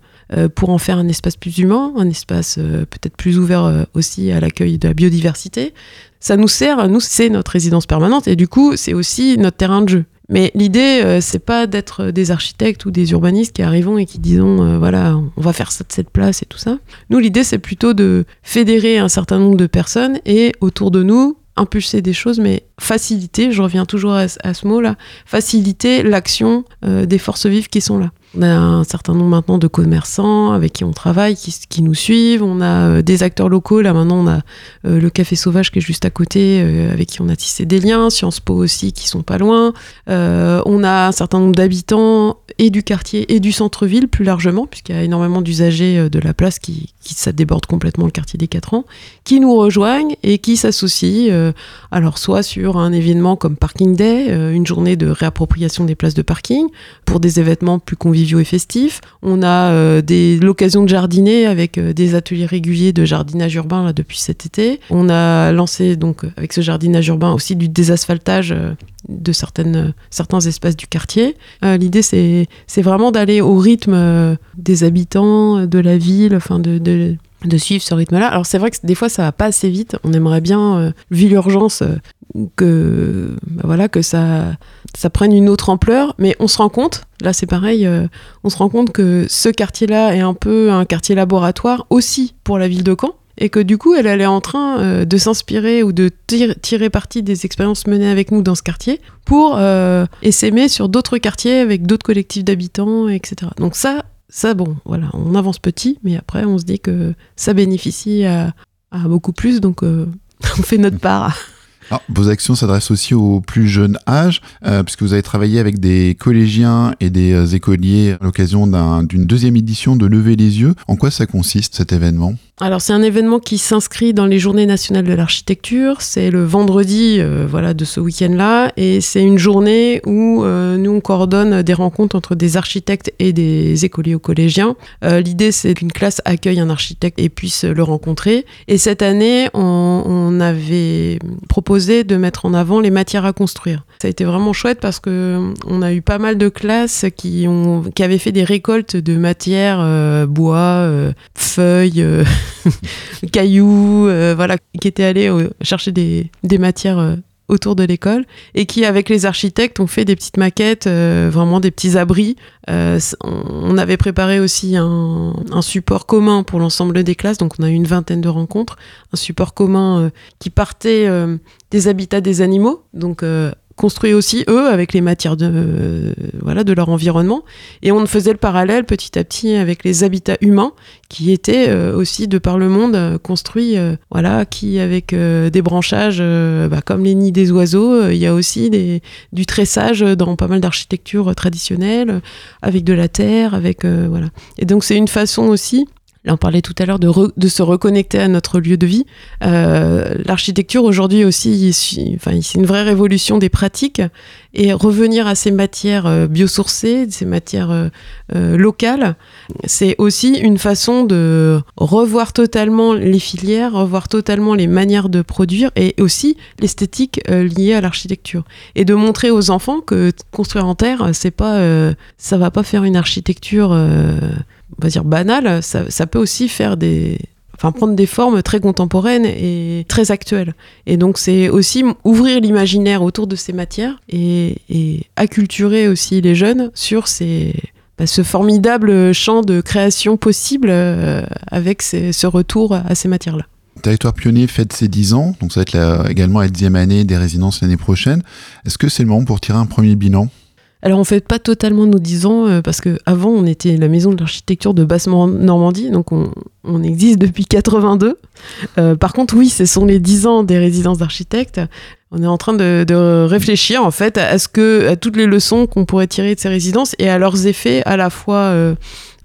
pour 0.55 0.71
en 0.71 0.79
faire 0.79 0.97
un 0.97 1.09
espace 1.09 1.37
plus 1.37 1.59
humain, 1.59 1.93
un 1.97 2.09
espace 2.09 2.55
peut-être 2.55 3.17
plus 3.17 3.37
ouvert 3.37 3.85
aussi 3.95 4.31
à 4.31 4.39
l'accueil 4.39 4.79
de 4.79 4.87
la 4.87 4.95
biodiversité. 4.95 5.75
Ça 6.21 6.37
nous 6.37 6.47
sert, 6.47 6.89
nous 6.89 7.01
c'est 7.01 7.29
notre 7.31 7.51
résidence 7.51 7.87
permanente 7.87 8.29
et 8.29 8.37
du 8.37 8.47
coup 8.47 8.77
c'est 8.77 8.95
aussi 8.95 9.37
notre 9.39 9.57
terrain 9.57 9.83
de 9.83 9.89
jeu. 9.89 10.05
Mais 10.29 10.53
l'idée, 10.55 11.19
c'est 11.21 11.45
pas 11.45 11.67
d'être 11.67 12.13
des 12.13 12.31
architectes 12.31 12.85
ou 12.85 12.93
des 12.93 13.11
urbanistes 13.11 13.57
qui 13.57 13.63
arrivons 13.63 13.99
et 13.99 14.07
qui 14.07 14.21
disons, 14.21 14.79
voilà, 14.79 15.21
on 15.37 15.41
va 15.41 15.53
faire 15.53 15.73
ça 15.73 15.83
de 15.83 15.93
cette 15.93 16.11
place 16.11 16.45
et 16.45 16.47
tout 16.47 16.59
ça. 16.59 16.79
Nous, 17.11 17.19
l'idée, 17.19 17.43
c'est 17.43 17.59
plutôt 17.59 17.93
de 17.93 18.25
fédérer 18.45 18.99
un 18.99 19.09
certain 19.09 19.41
nombre 19.41 19.57
de 19.57 19.67
personnes 19.67 20.21
et 20.27 20.53
autour 20.61 20.93
de 20.93 21.03
nous, 21.03 21.40
impulser 21.61 22.03
des 22.03 22.13
choses, 22.13 22.41
mais 22.41 22.65
faciliter, 22.81 23.53
je 23.53 23.63
reviens 23.63 23.85
toujours 23.85 24.15
à, 24.15 24.29
ce 24.29 24.67
mot-là, 24.67 24.97
faciliter 25.27 26.03
l'action 26.03 26.65
euh, 26.85 27.07
des 27.07 27.19
forces 27.19 27.47
vives 27.47 27.69
qui 27.69 27.81
sont 27.81 27.99
là. 27.99 28.11
On 28.39 28.43
a 28.43 28.47
un 28.47 28.85
certain 28.85 29.13
nombre 29.13 29.31
maintenant 29.31 29.59
de 29.59 29.67
commerçants 29.67 30.53
avec 30.53 30.75
qui 30.75 30.85
on 30.85 30.93
travaille, 30.93 31.35
qui, 31.35 31.83
nous 31.83 31.95
suivent. 31.95 32.45
On 32.45 32.61
a 32.61 32.89
euh, 32.89 33.03
des 33.03 33.25
acteurs 33.25 33.49
locaux. 33.49 33.81
Là 33.81 33.93
maintenant, 33.93 34.19
on 34.19 34.29
a 34.29 34.41
euh, 34.87 35.01
le 35.01 35.11
Café 35.11 35.35
Sauvage 35.35 35.73
qui 35.73 35.79
est 35.79 35.83
juste 35.83 36.05
à 36.05 36.11
côté, 36.11 36.61
euh, 36.63 36.93
avec 36.93 37.09
qui 37.09 37.23
on 37.23 37.29
a 37.29 37.35
tissé 37.35 37.67
des 37.67 37.81
liens. 37.81 38.09
Sciences 38.09 38.39
Po 38.39 38.55
aussi, 38.55 38.93
qui 38.93 39.09
sont 39.09 39.23
pas 39.23 39.39
loin. 39.39 39.73
On 40.07 40.85
a 40.85 41.09
un 41.09 41.13
certain 41.13 41.41
nombre 41.41 41.57
d'habitants 41.57 42.39
et 42.59 42.71
du 42.71 42.83
quartier 42.85 43.35
et 43.35 43.41
du 43.41 43.51
centre-ville 43.51 44.07
plus 44.07 44.25
largement, 44.25 44.67
puisqu'il 44.67 44.95
y 44.95 44.99
a 44.99 45.03
énormément 45.03 45.43
d'usagers 45.43 46.09
de 46.09 46.19
la 46.19 46.35
place 46.35 46.59
qui, 46.59 46.93
qui 47.03 47.15
ça 47.15 47.33
déborde 47.33 47.67
complètement 47.67 48.05
le 48.05 48.11
quartier 48.11 48.37
des 48.37 48.49
4 48.49 48.75
ans, 48.75 48.85
qui 49.25 49.41
nous 49.41 49.57
rejoignent 49.57 50.15
et 50.23 50.39
qui 50.39 50.57
s'associent. 50.57 51.53
alors 51.91 52.19
soit 52.19 52.43
sur 52.43 52.77
un 52.77 52.93
événement 52.93 53.37
comme 53.37 53.57
Parking 53.57 53.97
Day, 53.97 54.29
une 54.53 54.67
journée 54.67 54.97
de 54.97 55.09
réappropriation 55.09 55.85
des 55.85 55.95
places 55.95 56.15
de 56.15 56.23
parking, 56.23 56.67
pour 57.05 57.21
des 57.21 57.41
événements 57.41 57.79
plus 57.79 57.97
conviviaux 57.97 58.20
et 58.23 58.45
festifs. 58.45 59.01
On 59.23 59.43
a 59.43 59.73
euh, 59.73 60.03
l'occasion 60.41 60.83
de 60.83 60.89
jardiner 60.89 61.47
avec 61.47 61.79
euh, 61.79 61.93
des 61.93 62.15
ateliers 62.15 62.47
réguliers 62.47 62.93
de 62.93 63.05
jardinage 63.05 63.55
urbain 63.55 63.85
là 63.85 63.93
depuis 63.93 64.19
cet 64.19 64.47
été. 64.47 64.81
On 64.91 65.09
a 65.09 65.53
lancé 65.53 65.97
donc 65.97 66.25
avec 66.37 66.53
ce 66.53 66.61
jardinage 66.61 67.09
urbain 67.09 67.33
aussi 67.33 67.57
du 67.57 67.69
désasphaltage 67.69 68.53
euh, 68.53 68.75
de 69.09 69.33
certaines, 69.33 69.95
certains 70.11 70.41
espaces 70.41 70.77
du 70.77 70.87
quartier. 70.87 71.37
L'idée 71.63 72.03
c'est 72.03 72.47
vraiment 72.83 73.11
d'aller 73.11 73.41
au 73.41 73.57
rythme 73.57 74.37
des 74.59 74.85
habitants 74.85 75.67
de 75.67 75.79
la 75.79 75.97
ville, 75.97 76.37
enfin 76.37 76.59
de 76.59 77.17
de 77.45 77.57
suivre 77.57 77.83
ce 77.83 77.95
rythme-là. 77.95 78.29
Alors 78.29 78.47
c'est 78.47 78.59
vrai 78.59 78.71
que 78.71 78.77
des 78.83 78.95
fois 78.95 79.09
ça 79.09 79.23
va 79.23 79.33
pas 79.33 79.47
assez 79.47 79.69
vite. 79.69 79.97
On 80.05 80.13
aimerait 80.13 80.41
bien, 80.41 80.79
euh, 80.79 80.93
vu 81.11 81.29
l'urgence, 81.29 81.83
euh, 81.83 81.97
que 82.57 83.37
bah 83.47 83.63
voilà 83.65 83.89
que 83.89 84.03
ça 84.03 84.57
ça 84.97 85.11
prenne 85.11 85.33
une 85.33 85.49
autre 85.49 85.69
ampleur. 85.71 86.15
Mais 86.19 86.37
on 86.41 86.49
se 86.49 86.59
rend 86.59 86.69
compte, 86.69 87.03
là 87.23 87.33
c'est 87.33 87.47
pareil, 87.47 87.87
euh, 87.87 88.07
on 88.45 88.51
se 88.51 88.57
rend 88.57 88.69
compte 88.69 88.93
que 88.93 89.27
ce 89.29 89.49
quartier-là 89.49 90.15
est 90.15 90.21
un 90.21 90.35
peu 90.35 90.71
un 90.71 90.85
quartier 90.85 91.15
laboratoire 91.15 91.87
aussi 91.91 92.35
pour 92.45 92.59
la 92.59 92.69
ville 92.69 92.85
de 92.85 92.95
Caen. 92.99 93.15
Et 93.43 93.49
que 93.49 93.61
du 93.61 93.79
coup, 93.79 93.95
elle, 93.95 94.07
est 94.07 94.27
en 94.27 94.43
train 94.43 95.05
de 95.07 95.17
s'inspirer 95.17 95.83
ou 95.83 95.93
de 95.93 96.11
tir- 96.27 96.55
tirer 96.61 96.91
parti 96.91 97.23
des 97.23 97.47
expériences 97.47 97.87
menées 97.87 98.11
avec 98.11 98.33
nous 98.33 98.43
dans 98.43 98.55
ce 98.55 98.63
quartier 98.63 99.01
pour 99.25 99.59
essaimer 100.21 100.69
sur 100.69 100.91
d'autres 100.91 101.17
quartiers 101.17 101.61
avec 101.61 101.87
d'autres 101.87 102.05
collectifs 102.05 102.45
d'habitants, 102.45 103.09
etc. 103.09 103.51
Donc 103.57 103.77
ça, 103.77 104.05
ça, 104.31 104.55
bon, 104.55 104.77
voilà, 104.85 105.11
on 105.13 105.35
avance 105.35 105.59
petit, 105.59 105.99
mais 106.03 106.17
après, 106.17 106.45
on 106.45 106.57
se 106.57 106.65
dit 106.65 106.81
que 106.81 107.15
ça 107.37 107.53
bénéficie 107.53 108.25
à, 108.25 108.55
beaucoup 109.05 109.33
plus, 109.33 109.61
donc 109.61 109.83
euh, 109.83 110.07
on 110.59 110.63
fait 110.63 110.79
notre 110.79 110.99
part. 110.99 111.37
Vos 112.09 112.29
actions 112.29 112.55
s'adressent 112.55 112.91
aussi 112.91 113.15
au 113.15 113.41
plus 113.41 113.69
jeune 113.69 113.99
âge, 114.09 114.41
euh, 114.67 114.83
puisque 114.83 115.03
vous 115.03 115.13
avez 115.13 115.23
travaillé 115.23 115.59
avec 115.59 115.81
des 115.81 116.17
collégiens 116.19 116.95
et 117.01 117.11
des 117.11 117.33
euh, 117.33 117.47
écoliers 117.47 118.17
à 118.21 118.25
l'occasion 118.25 118.67
d'un- 118.67 119.03
d'une 119.03 119.25
deuxième 119.27 119.57
édition 119.57 119.97
de 119.97 120.07
Lever 120.07 120.37
les 120.37 120.61
yeux. 120.61 120.75
En 120.89 120.97
quoi 120.97 121.11
ça 121.11 121.27
consiste 121.27 121.75
cet 121.75 121.93
événement? 121.93 122.35
Alors 122.63 122.83
c'est 122.83 122.93
un 122.93 123.03
événement 123.03 123.39
qui 123.39 123.57
s'inscrit 123.57 124.13
dans 124.13 124.27
les 124.27 124.39
Journées 124.39 124.67
nationales 124.67 125.07
de 125.07 125.15
l'architecture. 125.15 126.03
C'est 126.03 126.31
le 126.31 126.45
vendredi, 126.45 127.17
euh, 127.19 127.47
voilà, 127.49 127.73
de 127.73 127.85
ce 127.87 128.01
week-end-là, 128.01 128.73
et 128.77 129.01
c'est 129.01 129.23
une 129.23 129.39
journée 129.39 130.03
où 130.07 130.45
nous 130.45 130.91
on 130.91 131.01
coordonne 131.01 131.63
des 131.63 131.73
rencontres 131.75 132.17
entre 132.17 132.35
des 132.35 132.57
architectes 132.57 133.13
et 133.19 133.33
des 133.33 133.85
écoliers 133.85 134.15
ou 134.15 134.19
collégiens. 134.19 134.77
L'idée 135.03 135.53
c'est 135.53 135.75
qu'une 135.75 135.93
classe 135.93 136.21
accueille 136.25 136.61
un 136.61 136.69
architecte 136.71 137.19
et 137.19 137.29
puisse 137.31 137.65
le 137.65 137.83
rencontrer. 137.83 138.45
Et 138.69 138.77
cette 138.79 139.03
année, 139.03 139.49
on 139.55 140.39
avait 140.41 141.19
proposé 141.49 141.80
de 141.89 142.17
mettre 142.17 142.47
en 142.47 142.55
avant 142.55 142.81
les 142.81 142.91
matières 142.91 143.25
à 143.25 143.33
construire. 143.33 143.85
Ça 144.01 144.09
a 144.09 144.11
été 144.11 144.25
vraiment 144.25 144.53
chouette 144.53 144.81
parce 144.81 145.01
que 145.01 145.53
on 145.67 145.83
a 145.83 145.93
eu 145.93 146.03
pas 146.03 146.19
mal 146.19 146.39
de 146.39 146.49
classes 146.49 147.07
qui 147.17 147.47
ont 147.49 147.83
qui 147.95 148.03
avaient 148.03 148.19
fait 148.19 148.33
des 148.33 148.45
récoltes 148.45 148.97
de 148.97 149.17
matières 149.17 149.81
euh, 149.81 150.27
bois, 150.27 150.57
euh, 150.59 151.13
feuilles. 151.35 152.03
euh, 152.03 152.25
cailloux, 153.33 154.07
euh, 154.09 154.35
voilà, 154.37 154.57
qui 154.81 154.89
étaient 154.89 155.05
allés 155.05 155.29
euh, 155.29 155.51
chercher 155.63 155.93
des, 155.93 156.31
des 156.43 156.59
matières 156.59 156.99
euh, 156.99 157.17
autour 157.51 157.77
de 157.77 157.85
l'école 157.85 158.25
et 158.55 158.65
qui, 158.65 158.85
avec 158.85 159.09
les 159.09 159.27
architectes, 159.27 159.81
ont 159.81 159.87
fait 159.87 160.05
des 160.05 160.17
petites 160.17 160.37
maquettes, 160.37 160.87
euh, 160.87 161.29
vraiment 161.31 161.61
des 161.61 161.71
petits 161.71 161.99
abris. 161.99 162.37
Euh, 162.71 162.99
on 163.23 163.77
avait 163.77 163.97
préparé 163.97 164.41
aussi 164.41 164.77
un, 164.77 165.35
support 165.61 166.07
commun 166.07 166.43
pour 166.43 166.59
l'ensemble 166.61 167.03
des 167.03 167.15
classes, 167.15 167.39
donc 167.39 167.55
on 167.59 167.65
a 167.65 167.69
eu 167.69 167.75
une 167.75 167.87
vingtaine 167.87 168.21
de 168.21 168.29
rencontres, 168.29 168.77
un 169.13 169.17
support 169.17 169.53
commun 169.53 170.01
euh, 170.01 170.11
qui 170.39 170.49
partait 170.49 171.09
des 171.71 171.89
habitats 171.89 172.21
des 172.21 172.41
animaux, 172.41 172.83
donc 172.95 173.23
construit 173.81 174.13
aussi 174.13 174.45
eux 174.47 174.67
avec 174.67 174.93
les 174.93 175.01
matières 175.01 175.39
de 175.39 175.51
euh, 175.51 176.13
voilà 176.43 176.65
de 176.65 176.73
leur 176.75 176.91
environnement. 176.91 177.45
Et 177.81 177.93
on 177.93 178.05
faisait 178.05 178.33
le 178.33 178.37
parallèle 178.37 178.85
petit 178.85 179.19
à 179.19 179.25
petit 179.25 179.55
avec 179.55 179.85
les 179.85 180.05
habitats 180.05 180.37
humains 180.43 180.73
qui 181.09 181.33
étaient 181.33 181.71
euh, 181.71 181.97
aussi 181.97 182.29
de 182.29 182.37
par 182.37 182.59
le 182.59 182.69
monde 182.69 182.95
euh, 182.95 183.17
construits 183.17 183.77
voilà 184.11 184.45
qui 184.45 184.79
avec 184.79 185.15
des 185.15 185.63
branchages 185.63 186.23
bah, 186.71 186.83
comme 186.85 187.05
les 187.05 187.15
nids 187.15 187.33
des 187.33 187.51
oiseaux 187.53 188.09
il 188.09 188.19
y 188.19 188.27
a 188.27 188.35
aussi 188.35 188.69
des, 188.69 189.01
du 189.33 189.47
tressage 189.47 190.01
dans 190.01 190.37
pas 190.37 190.49
mal 190.49 190.61
d'architectures 190.61 191.35
traditionnelles 191.35 192.21
avec 192.61 192.85
de 192.85 192.93
la 192.93 193.09
terre 193.09 193.55
avec 193.55 193.87
voilà. 193.87 194.29
Et 194.59 194.67
donc 194.67 194.85
c'est 194.85 194.97
une 194.97 195.09
façon 195.09 195.45
aussi 195.45 195.87
Là, 196.25 196.35
on 196.35 196.37
parlait 196.37 196.61
tout 196.61 196.75
à 196.79 196.85
l'heure 196.85 196.99
de, 196.99 197.49
se 197.49 197.63
reconnecter 197.63 198.19
à 198.19 198.29
notre 198.29 198.61
lieu 198.61 198.77
de 198.77 198.87
vie. 198.87 199.07
Euh, 199.43 200.17
L'architecture 200.27 200.85
aujourd'hui 200.85 201.25
aussi, 201.25 201.73
c'est 201.73 202.13
enfin, 202.15 202.33
une 202.55 202.67
vraie 202.67 202.83
révolution 202.83 203.39
des 203.39 203.49
pratiques 203.49 204.03
et 204.53 204.73
revenir 204.73 205.27
à 205.27 205.35
ces 205.35 205.51
matières 205.51 206.07
euh, 206.07 206.27
biosourcées, 206.27 207.07
ces 207.11 207.25
matières 207.25 207.71
euh, 207.71 207.89
euh, 208.35 208.57
locales, 208.57 209.17
c'est 209.65 209.95
aussi 209.99 210.35
une 210.35 210.59
façon 210.59 211.05
de 211.05 211.61
revoir 211.77 212.33
totalement 212.33 212.95
les 212.95 213.19
filières, 213.19 213.73
revoir 213.73 214.09
totalement 214.09 214.55
les 214.55 214.67
manières 214.67 215.09
de 215.09 215.23
produire 215.23 215.71
et 215.77 215.95
aussi 216.01 216.37
l'esthétique 216.59 217.21
liée 217.29 217.75
à 217.75 217.81
l'architecture. 217.81 218.45
Et 218.75 218.85
de 218.85 218.95
montrer 218.95 219.31
aux 219.31 219.51
enfants 219.51 219.81
que 219.81 220.13
construire 220.33 220.67
en 220.67 220.75
terre, 220.75 221.11
c'est 221.13 221.31
pas, 221.31 221.61
ça 222.19 222.39
va 222.39 222.51
pas 222.51 222.63
faire 222.63 222.85
une 222.85 222.97
architecture, 222.97 223.71
on 223.71 224.83
va 224.83 224.89
dire 224.89 225.05
banale, 225.05 225.63
ça, 225.63 225.91
ça 225.91 226.07
peut 226.07 226.19
aussi 226.19 226.49
faire 226.49 226.77
des 226.77 227.19
Enfin, 227.61 227.73
prendre 227.73 227.95
des 227.95 228.07
formes 228.07 228.43
très 228.43 228.59
contemporaines 228.59 229.27
et 229.27 229.85
très 229.87 230.11
actuelles. 230.11 230.55
Et 230.87 230.97
donc, 230.97 231.19
c'est 231.19 231.51
aussi 231.51 231.85
ouvrir 232.05 232.41
l'imaginaire 232.41 233.03
autour 233.03 233.27
de 233.27 233.37
ces 233.37 233.53
matières 233.53 234.01
et, 234.09 234.57
acculturer 235.17 235.87
aussi 235.87 236.23
les 236.23 236.35
jeunes 236.35 236.71
sur 236.73 237.07
ces, 237.07 237.55
bah, 237.99 238.07
ce 238.07 238.23
formidable 238.23 239.13
champ 239.13 239.43
de 239.43 239.61
création 239.61 240.17
possible 240.17 240.69
euh, 240.71 241.23
avec 241.49 241.83
ce 241.83 242.27
retour 242.27 242.73
à 242.73 242.95
ces 242.95 243.09
matières-là. 243.09 243.45
Territoire 243.83 244.15
Pionnier 244.15 244.47
fête 244.47 244.73
ses 244.73 244.89
10 244.89 245.13
ans, 245.13 245.37
donc 245.43 245.53
ça 245.53 245.61
va 245.61 245.63
être 245.63 246.11
également 246.11 246.41
la 246.41 246.49
dixième 246.49 246.77
année 246.77 247.05
des 247.05 247.19
résidences 247.19 247.61
l'année 247.61 247.77
prochaine. 247.77 248.23
Est-ce 248.65 248.79
que 248.79 248.89
c'est 248.89 249.03
le 249.03 249.11
moment 249.11 249.25
pour 249.27 249.39
tirer 249.39 249.59
un 249.59 249.67
premier 249.67 249.97
bilan? 249.97 250.29
Alors 250.83 250.99
on 250.99 251.05
fait 251.05 251.21
pas 251.21 251.39
totalement 251.39 251.85
nos 251.87 251.99
10 251.99 252.27
ans 252.27 252.47
euh, 252.47 252.63
parce 252.63 252.81
que 252.81 252.99
avant 253.05 253.31
on 253.31 253.45
était 253.45 253.77
la 253.77 253.89
maison 253.89 254.13
de 254.13 254.19
l'architecture 254.19 254.73
de 254.73 254.85
basse 254.85 255.07
Normandie, 255.07 255.91
donc 255.91 256.13
on, 256.13 256.31
existe 256.83 257.19
depuis 257.19 257.45
82. 257.45 258.19
Euh, 258.79 258.95
par 258.95 259.13
contre 259.13 259.37
oui, 259.37 259.49
ce 259.51 259.67
sont 259.67 259.85
les 259.85 259.99
10 259.99 260.27
ans 260.27 260.43
des 260.43 260.59
résidences 260.59 260.99
d'architectes. 260.99 261.61
On 262.13 262.23
est 262.23 262.27
en 262.27 262.39
train 262.39 262.55
de, 262.55 263.27
réfléchir 263.29 263.85
en 263.85 263.91
fait 263.91 264.19
à 264.19 264.39
ce 264.39 264.49
que 264.49 264.95
toutes 264.95 265.17
les 265.17 265.27
leçons 265.27 265.67
qu'on 265.67 265.85
pourrait 265.85 266.07
tirer 266.09 266.35
de 266.35 266.41
ces 266.41 266.49
résidences 266.49 266.97
et 266.99 267.09
à 267.09 267.19
leurs 267.19 267.47
effets 267.47 267.83
à 267.85 267.97
la 267.97 268.11
fois 268.11 268.37
euh, 268.37 268.75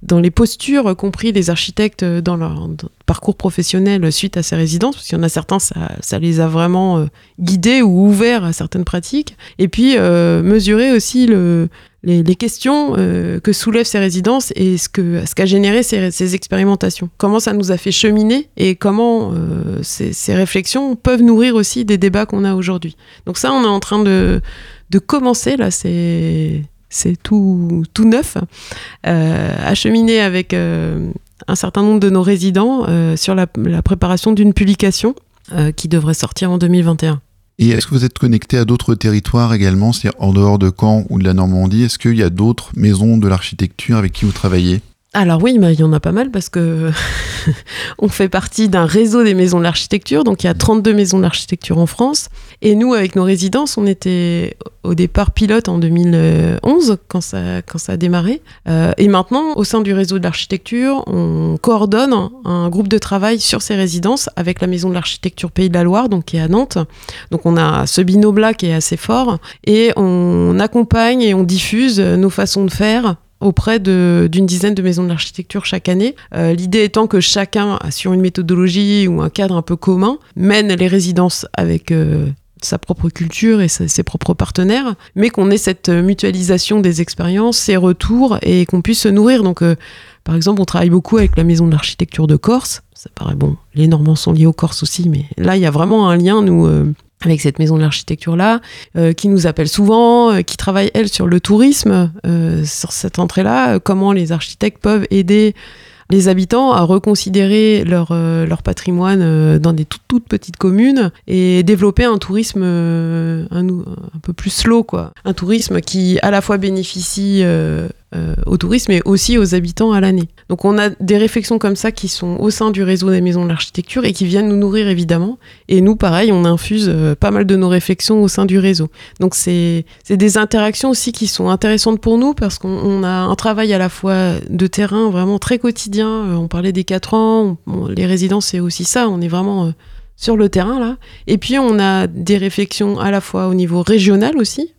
dans 0.06 0.20
les 0.20 0.32
postures, 0.32 0.96
compris 0.96 1.32
les 1.32 1.50
architectes 1.50 2.04
euh, 2.04 2.22
dans 2.22 2.38
leur 2.38 2.70
parcours 3.06 3.36
professionnel 3.36 4.12
suite 4.12 4.38
à 4.38 4.44
ces 4.44 4.56
résidences, 4.56 4.96
parce 4.96 5.08
qu'il 5.08 5.18
y 5.18 5.20
en 5.20 5.24
a 5.24 5.30
certains, 5.30 5.60
ça, 5.60 6.20
les 6.20 6.39
a 6.39 6.48
vraiment 6.48 7.00
euh, 7.00 7.06
guidés 7.39 7.82
ou 7.82 8.08
ouverts 8.08 8.44
à 8.44 8.54
certaines 8.54 8.86
pratiques. 8.86 9.36
Et 9.58 9.68
puis 9.68 9.96
euh, 9.98 10.44
mesurer 10.44 10.91
aussi 10.91 11.26
le, 11.26 11.70
les, 12.04 12.36
questions 12.36 12.94
que 12.94 13.54
soulèvent 13.54 13.86
ces 13.88 14.00
résidences 14.00 14.54
et 14.56 14.78
ce 14.78 14.89
que 14.89 15.26
ce 15.26 15.34
qu'a 15.34 15.46
généré 15.46 15.82
ces, 15.82 16.36
expérimentations. 16.36 17.10
Comment 17.18 17.39
ça 17.39 17.54
nous 17.54 17.72
a 17.72 17.78
fait 17.78 17.91
cheminer 17.91 18.50
et 18.58 18.76
comment 18.76 19.34
ces, 19.82 20.13
ces 20.13 20.36
réflexions 20.36 20.96
peuvent 20.96 21.24
nourrir 21.24 21.56
aussi 21.56 21.84
des 21.84 21.98
débats 21.98 22.28
qu'on 22.28 22.44
a 22.44 22.54
aujourd'hui. 22.54 22.96
Donc 23.26 23.38
ça, 23.38 23.52
on 23.52 23.63
est 23.63 23.68
en 23.68 23.80
train 23.80 24.04
de, 24.04 24.41
de 24.91 25.00
commencer 25.00 25.58
là. 25.58 25.72
C'est 25.72 26.62
c'est 26.89 27.21
tout, 27.21 27.84
tout 27.93 28.06
neuf, 28.06 28.38
euh, 29.06 29.56
à 29.65 29.76
cheminer 29.76 30.19
avec 30.19 30.54
euh, 30.54 31.12
un 31.48 31.56
certain 31.56 31.82
nombre 31.82 32.00
de 32.00 32.10
nos 32.10 32.21
résidents 32.21 32.86
euh, 32.88 33.15
sur 33.15 33.36
la, 33.36 33.48
la 33.58 33.82
préparation 33.82 34.32
d'une 34.32 34.54
publication 34.54 35.15
qui 35.76 35.88
devrait 35.88 36.15
sortir 36.15 36.50
en 36.50 36.58
2021. 36.58 37.21
Et 37.60 37.69
est-ce 37.69 37.86
que 37.86 37.93
vous 37.93 38.04
êtes 38.04 38.17
connecté 38.17 38.58
à 38.58 38.65
d'autres 38.65 38.95
territoires 38.95 39.54
également, 39.54 39.93
c'est-à-dire 39.93 40.19
en 40.19 40.34
dehors 40.34 40.58
de 40.58 40.71
Caen 40.76 41.06
ou 41.12 41.19
de 41.19 41.24
la 41.24 41.36
Normandie 41.36 41.84
Est-ce 41.84 42.00
qu'il 42.00 42.17
y 42.17 42.24
a 42.24 42.32
d'autres 42.32 42.71
maisons 42.76 43.19
de 43.19 43.28
l'architecture 43.28 43.98
avec 43.98 44.12
qui 44.12 44.26
vous 44.26 44.32
travaillez? 44.32 44.82
Alors 45.17 45.41
oui, 45.41 45.58
bah, 45.60 45.71
il 45.71 45.80
y 45.80 45.84
en 45.84 45.93
a 45.93 46.01
pas 46.01 46.12
mal 46.12 46.30
parce 46.30 46.49
que 46.49 46.91
on 47.99 48.10
fait 48.10 48.28
partie 48.28 48.67
d'un 48.67 48.86
réseau 48.86 49.23
des 49.23 49.34
maisons 49.34 49.60
de 49.60 49.63
l'architecture. 49.63 50.25
Donc 50.25 50.43
il 50.43 50.47
y 50.47 50.49
a 50.49 50.54
32 50.54 50.93
maisons 50.93 51.19
de 51.19 51.23
l'architecture 51.23 51.78
en 51.78 51.86
France. 51.86 52.28
Et 52.62 52.75
nous, 52.75 52.93
avec 52.93 53.15
nos 53.15 53.23
résidences, 53.23 53.78
on 53.78 53.86
était 53.86 54.58
au 54.84 54.93
départ 54.93 55.32
pilote 55.32 55.69
en 55.69 55.78
2011 55.78 56.97
quand 57.08 57.21
ça, 57.21 57.62
quand 57.62 57.78
ça 57.78 57.93
a 57.93 57.97
démarré. 57.97 58.41
Euh, 58.67 58.91
et 58.97 59.08
maintenant, 59.08 59.56
au 59.56 59.63
sein 59.63 59.80
du 59.80 59.93
réseau 59.93 60.19
de 60.19 60.23
l'architecture, 60.23 61.06
on 61.08 61.58
coordonne 61.62 62.13
un, 62.43 62.67
groupe 62.67 62.89
de 62.89 62.97
travail 62.97 63.39
sur 63.39 63.62
ces 63.62 63.75
résidences 63.75 64.30
avec 64.36 64.60
la 64.60 64.67
maison 64.67 64.89
de 64.89 64.95
l'architecture 64.95 65.49
Pays 65.49 65.69
de 65.69 65.75
la 65.75 65.84
Loire, 65.84 66.10
donc 66.10 66.25
qui 66.25 66.36
est 66.36 66.41
à 66.41 66.49
Nantes. 66.49 66.78
Donc 67.32 67.45
on 67.45 67.56
a 67.56 67.88
ce 67.88 68.01
binôme-là 68.01 68.54
qui 68.54 68.65
est 68.65 68.73
assez 68.73 68.97
fort. 68.97 69.38
Et 69.65 69.93
on 69.95 70.60
accompagne 70.60 71.21
et 71.21 71.34
on 71.34 71.43
diffuse 71.43 72.01
nos 72.01 72.30
façons 72.30 72.65
de 72.65 72.71
faire 72.71 73.15
auprès 73.41 73.80
d'une 73.80 74.45
dizaine 74.45 74.74
de 74.74 74.82
maisons 74.82 75.04
de 75.04 75.10
l'architecture 75.10 75.65
chaque 75.65 75.89
année. 75.89 76.15
Euh, 76.34 76.54
L'idée 76.54 76.84
étant 76.84 77.08
que 77.08 77.19
chacun, 77.19 77.80
sur 77.89 78.13
une 78.13 78.21
méthodologie 78.21 79.08
ou 79.08 79.21
un 79.21 79.30
cadre 79.30 79.56
un 79.56 79.62
peu 79.62 79.76
commun, 79.76 80.17
mène 80.36 80.74
les 80.74 80.88
résidences 80.88 81.45
avec 81.54 81.91
euh, 81.91 82.28
sa 82.62 82.78
propre 82.78 83.10
culture 83.10 83.62
et 83.62 83.67
ses 83.67 84.04
propres 84.04 84.34
partenaires, 84.34 84.95
mais 85.15 85.30
qu'on 85.30 85.52
ait 85.52 85.58
cette 85.58 85.89
mutualisation 85.89 86.80
des 86.80 87.02
expériences, 87.02 87.58
ses 87.58 87.78
retours 87.78 88.38
et 88.41 88.65
qu'on 88.65 88.82
puisse 88.82 89.02
se 89.02 89.10
nourrir. 89.10 89.43
Donc, 89.43 89.62
euh, 89.62 89.76
par 90.24 90.36
exemple, 90.36 90.62
on 90.62 90.65
travaille 90.65 90.89
beaucoup 90.89 91.17
avec 91.17 91.38
la 91.38 91.43
maison 91.43 91.67
de 91.67 91.71
l'architecture 91.71 92.28
de 92.28 92.36
Corse. 92.36 92.82
Ça 92.93 93.10
paraît 93.13 93.36
bon, 93.36 93.58
les 93.76 93.88
Normands 93.88 94.15
sont 94.15 94.34
liés 94.34 94.48
aux 94.48 94.54
Corses 94.54 94.82
aussi, 94.82 95.10
mais 95.10 95.26
là, 95.38 95.56
il 95.58 95.62
y 95.62 95.67
a 95.67 95.71
vraiment 95.71 96.10
un 96.10 96.17
lien, 96.17 96.41
nous. 96.41 96.93
Avec 97.32 97.42
cette 97.42 97.60
maison 97.60 97.78
de 97.78 97.82
l'architecture-là, 97.82 98.62
euh, 98.98 99.14
qui 99.14 99.28
nous 99.28 99.48
appelle 99.48 99.68
souvent, 99.68 100.32
euh, 100.32 100.42
qui 100.42 100.58
travaille, 100.58 100.92
elle, 100.94 101.10
sur 101.10 101.28
le 101.28 101.40
tourisme, 101.40 102.12
euh, 102.26 102.64
sur 102.66 102.92
cette 102.92 103.20
entrée-là, 103.20 103.80
comment 103.80 104.12
les 104.12 104.32
architectes 104.32 104.82
peuvent 104.82 105.06
aider 105.12 105.56
les 106.12 106.28
habitants 106.28 106.72
à 106.72 106.82
reconsidérer 106.82 107.84
leur, 107.84 108.14
leur 108.14 108.62
patrimoine 108.62 109.58
dans 109.58 109.74
des 109.74 109.86
toutes, 109.86 110.04
toutes 110.08 110.28
petites 110.28 110.56
communes 110.56 111.12
et 111.26 111.64
développer 111.64 112.04
un 112.04 112.20
tourisme 112.20 112.62
un, 112.62 113.48
un 113.50 114.20
peu 114.22 114.32
plus 114.32 114.52
slow, 114.52 114.84
quoi. 114.84 115.14
Un 115.26 115.34
tourisme 115.34 115.82
qui 115.82 116.20
à 116.22 116.30
la 116.30 116.42
fois 116.42 116.58
bénéficie 116.58 117.44
au 118.46 118.56
tourisme 118.58 118.94
mais 118.94 119.02
aussi 119.04 119.38
aux 119.38 119.56
habitants 119.56 119.91
à 119.91 120.00
l'année. 120.00 120.30
Donc 120.48 120.63
on 120.63 120.78
a 120.78 120.89
des 121.02 121.18
réflexions 121.18 121.60
comme 121.60 121.76
ça 121.76 121.91
qui 121.91 122.08
sont 122.08 122.38
au 122.39 122.50
sein 122.50 122.72
du 122.72 122.82
réseau 122.82 123.10
des 123.10 123.20
maisons 123.20 123.44
de 123.44 123.50
l'architecture 123.50 124.06
et 124.06 124.13
qui 124.13 124.26
viennent 124.26 124.48
nous 124.48 124.56
nourrir 124.56 124.88
évidemment. 124.88 125.38
Et 125.68 125.82
nous, 125.82 125.98
pareil, 125.98 126.32
on 126.32 126.46
infuse 126.46 126.88
euh, 126.89 127.13
pas 127.15 127.32
mal 127.32 127.46
de 127.46 127.56
nos 127.58 127.68
réflexions 127.68 128.24
au 128.24 128.28
sein 128.30 128.46
du 128.46 128.58
réseau. 128.58 128.88
Donc 129.20 129.36
c'est 129.36 129.84
des 130.10 130.38
interactions 130.38 130.91
aussi 130.91 131.12
qui 131.12 131.28
sont 131.28 131.50
intéressantes 131.50 132.00
pour 132.00 132.18
nous 132.18 132.34
parce 132.34 132.58
qu'on 132.58 132.70
on 132.70 133.04
a 133.04 133.10
un 133.10 133.36
travail 133.36 133.74
à 133.74 133.78
la 133.78 133.89
fois 133.89 134.34
de 134.50 134.68
terrain 134.68 135.10
vraiment 135.10 135.39
très 135.39 135.58
quotidien. 135.60 136.08
Euh, 136.08 136.36
On 136.36 136.48
parlait 136.48 136.72
des 136.72 136.84
quatre 136.86 137.13
ans, 137.15 137.58
on- 137.68 137.74
on- 137.74 137.88
les 137.88 138.06
résidences 138.06 138.46
c'est 138.48 138.60
aussi 138.62 138.86
ça. 138.86 139.10
On 139.10 139.20
est 139.20 139.28
vraiment 139.28 139.65
euh, 139.65 139.72
sur 140.15 140.38
le 140.38 140.48
terrain 140.48 140.80
là. 140.80 140.96
Et 141.28 141.38
puis 141.38 141.60
on 141.60 141.80
a 141.80 142.08
des 142.08 142.38
réflexions 142.38 142.98
à 143.00 143.12
la 143.12 143.20
fois 143.20 143.48
au 143.48 143.54
niveau 143.54 143.82
régional 143.82 144.38
aussi 144.38 144.72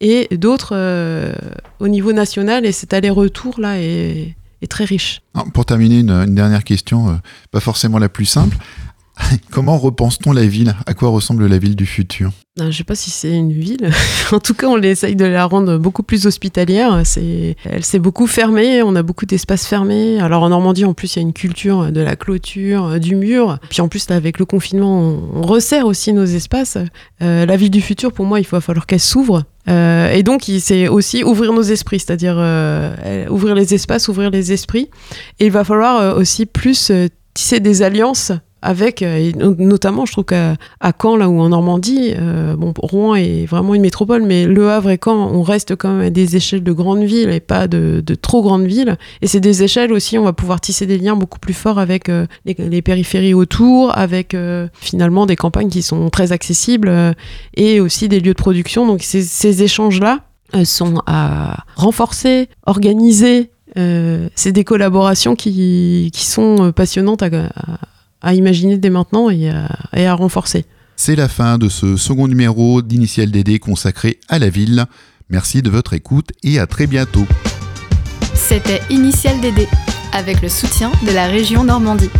et 0.00 0.28
d'autres 0.36 0.72
euh, 0.72 1.32
au 1.80 1.88
niveau 1.88 2.12
national. 2.12 2.66
Et 2.66 2.72
cet 2.72 2.92
aller-retour 2.92 3.60
là 3.60 3.80
est, 3.80 4.34
très 4.68 4.84
riche. 4.84 5.22
Pour 5.54 5.64
terminer, 5.64 6.00
une, 6.00 6.10
une 6.10 6.34
dernière 6.34 6.64
question, 6.64 7.08
euh, 7.08 7.12
pas 7.52 7.60
forcément 7.60 7.98
la 7.98 8.08
plus 8.08 8.24
simple. 8.24 8.56
Comment 9.50 9.78
repense-t-on 9.78 10.32
la 10.32 10.46
ville? 10.46 10.74
À 10.86 10.94
quoi 10.94 11.08
ressemble 11.08 11.46
la 11.46 11.58
ville 11.58 11.76
du 11.76 11.86
futur? 11.86 12.30
Euh, 12.60 12.70
Je 12.70 12.76
sais 12.76 12.84
pas 12.84 12.94
si 12.94 13.10
c'est 13.10 13.32
une 13.32 13.52
ville. 13.52 13.90
en 14.32 14.40
tout 14.40 14.54
cas, 14.54 14.66
on 14.66 14.80
essaye 14.80 15.16
de 15.16 15.24
la 15.24 15.46
rendre 15.46 15.78
beaucoup 15.78 16.02
plus 16.02 16.26
hospitalière. 16.26 17.02
Elle 17.64 17.84
s'est 17.84 17.98
beaucoup 17.98 18.26
fermée. 18.26 18.82
On 18.82 18.94
a 18.96 19.02
beaucoup 19.02 19.26
d'espaces 19.26 19.66
fermés. 19.66 20.20
Alors 20.20 20.42
en 20.42 20.50
Normandie, 20.50 20.84
en 20.84 20.94
plus, 20.94 21.14
il 21.14 21.18
y 21.18 21.20
a 21.20 21.22
une 21.22 21.32
culture 21.32 21.90
de 21.92 22.00
la 22.00 22.16
clôture, 22.16 22.86
euh, 22.86 22.98
du 22.98 23.16
mur. 23.16 23.58
Puis 23.70 23.80
en 23.80 23.88
plus, 23.88 24.10
avec 24.10 24.38
le 24.38 24.44
confinement, 24.44 25.18
on, 25.34 25.42
resserre 25.42 25.86
aussi 25.86 26.12
nos 26.12 26.24
espaces. 26.24 26.76
Euh, 27.22 27.46
la 27.46 27.56
ville 27.56 27.70
du 27.70 27.80
futur, 27.80 28.12
pour 28.12 28.26
moi, 28.26 28.40
il 28.40 28.46
va 28.46 28.60
falloir 28.60 28.86
qu'elle 28.86 29.00
s'ouvre. 29.00 29.44
Et 29.68 30.22
donc, 30.22 30.44
c'est 30.60 30.86
aussi 30.86 31.24
ouvrir 31.24 31.52
nos 31.52 31.62
esprits, 31.62 31.98
c'est-à-dire 31.98 32.36
ouvrir 33.28 33.56
les 33.56 33.74
espaces, 33.74 34.06
ouvrir 34.06 34.30
les 34.30 34.52
esprits. 34.52 34.88
Et 35.40 35.46
il 35.46 35.50
va 35.50 35.64
falloir 35.64 36.16
aussi 36.16 36.46
plus 36.46 36.92
tisser 37.34 37.58
des 37.58 37.82
alliances 37.82 38.30
avec, 38.62 39.02
euh, 39.02 39.32
notamment, 39.58 40.06
je 40.06 40.12
trouve 40.12 40.24
qu'à 40.24 40.56
Caen, 41.00 41.16
là 41.16 41.28
où 41.28 41.40
en 41.40 41.50
Normandie, 41.50 42.14
euh, 42.16 42.56
bon, 42.56 42.72
Rouen 42.76 43.14
est 43.14 43.46
vraiment 43.46 43.74
une 43.74 43.82
métropole, 43.82 44.22
mais 44.22 44.46
Le 44.46 44.70
Havre 44.70 44.90
et 44.90 44.98
Caen, 45.02 45.30
on 45.32 45.42
reste 45.42 45.76
quand 45.76 45.92
même 45.92 46.06
à 46.06 46.10
des 46.10 46.36
échelles 46.36 46.64
de 46.64 46.72
grandes 46.72 47.04
villes 47.04 47.30
et 47.30 47.40
pas 47.40 47.68
de, 47.68 48.02
trop 48.20 48.42
grandes 48.42 48.66
villes. 48.66 48.96
Et 49.20 49.26
c'est 49.26 49.40
des 49.40 49.62
échelles 49.62 49.92
aussi, 49.92 50.18
on 50.18 50.24
va 50.24 50.32
pouvoir 50.32 50.60
tisser 50.60 50.86
des 50.86 50.98
liens 50.98 51.16
beaucoup 51.16 51.38
plus 51.38 51.54
forts 51.54 51.78
avec 51.78 52.08
euh, 52.08 52.26
les, 52.44 52.82
périphéries 52.82 53.34
autour, 53.34 53.96
avec 53.96 54.36
finalement 54.72 55.26
des 55.26 55.36
campagnes 55.36 55.68
qui 55.68 55.82
sont 55.82 56.08
très 56.10 56.32
accessibles 56.32 57.14
et 57.54 57.80
aussi 57.80 58.08
des 58.08 58.20
lieux 58.20 58.32
de 58.32 58.38
production. 58.38 58.86
Donc 58.86 59.02
ces, 59.02 59.62
échanges-là 59.62 60.20
sont 60.64 61.02
à 61.06 61.64
renforcer, 61.76 62.48
organiser. 62.66 63.50
C'est 63.74 64.52
des 64.52 64.64
collaborations 64.64 65.34
qui, 65.36 66.10
sont 66.14 66.72
passionnantes 66.72 67.22
à- 67.22 67.28
à 68.22 68.34
imaginer 68.34 68.78
dès 68.78 68.90
maintenant 68.90 69.30
et 69.30 69.48
à, 69.50 69.68
et 69.94 70.06
à 70.06 70.14
renforcer. 70.14 70.64
C'est 70.96 71.16
la 71.16 71.28
fin 71.28 71.58
de 71.58 71.68
ce 71.68 71.96
second 71.96 72.26
numéro 72.26 72.80
d'Initial 72.82 73.30
DD 73.30 73.58
consacré 73.58 74.18
à 74.28 74.38
la 74.38 74.48
ville. 74.48 74.86
Merci 75.28 75.60
de 75.60 75.70
votre 75.70 75.92
écoute 75.92 76.30
et 76.42 76.58
à 76.58 76.66
très 76.66 76.86
bientôt. 76.86 77.26
C'était 78.34 78.80
Initial 78.90 79.40
DD 79.40 79.68
avec 80.12 80.40
le 80.40 80.48
soutien 80.48 80.90
de 81.06 81.12
la 81.12 81.26
région 81.26 81.64
Normandie. 81.64 82.10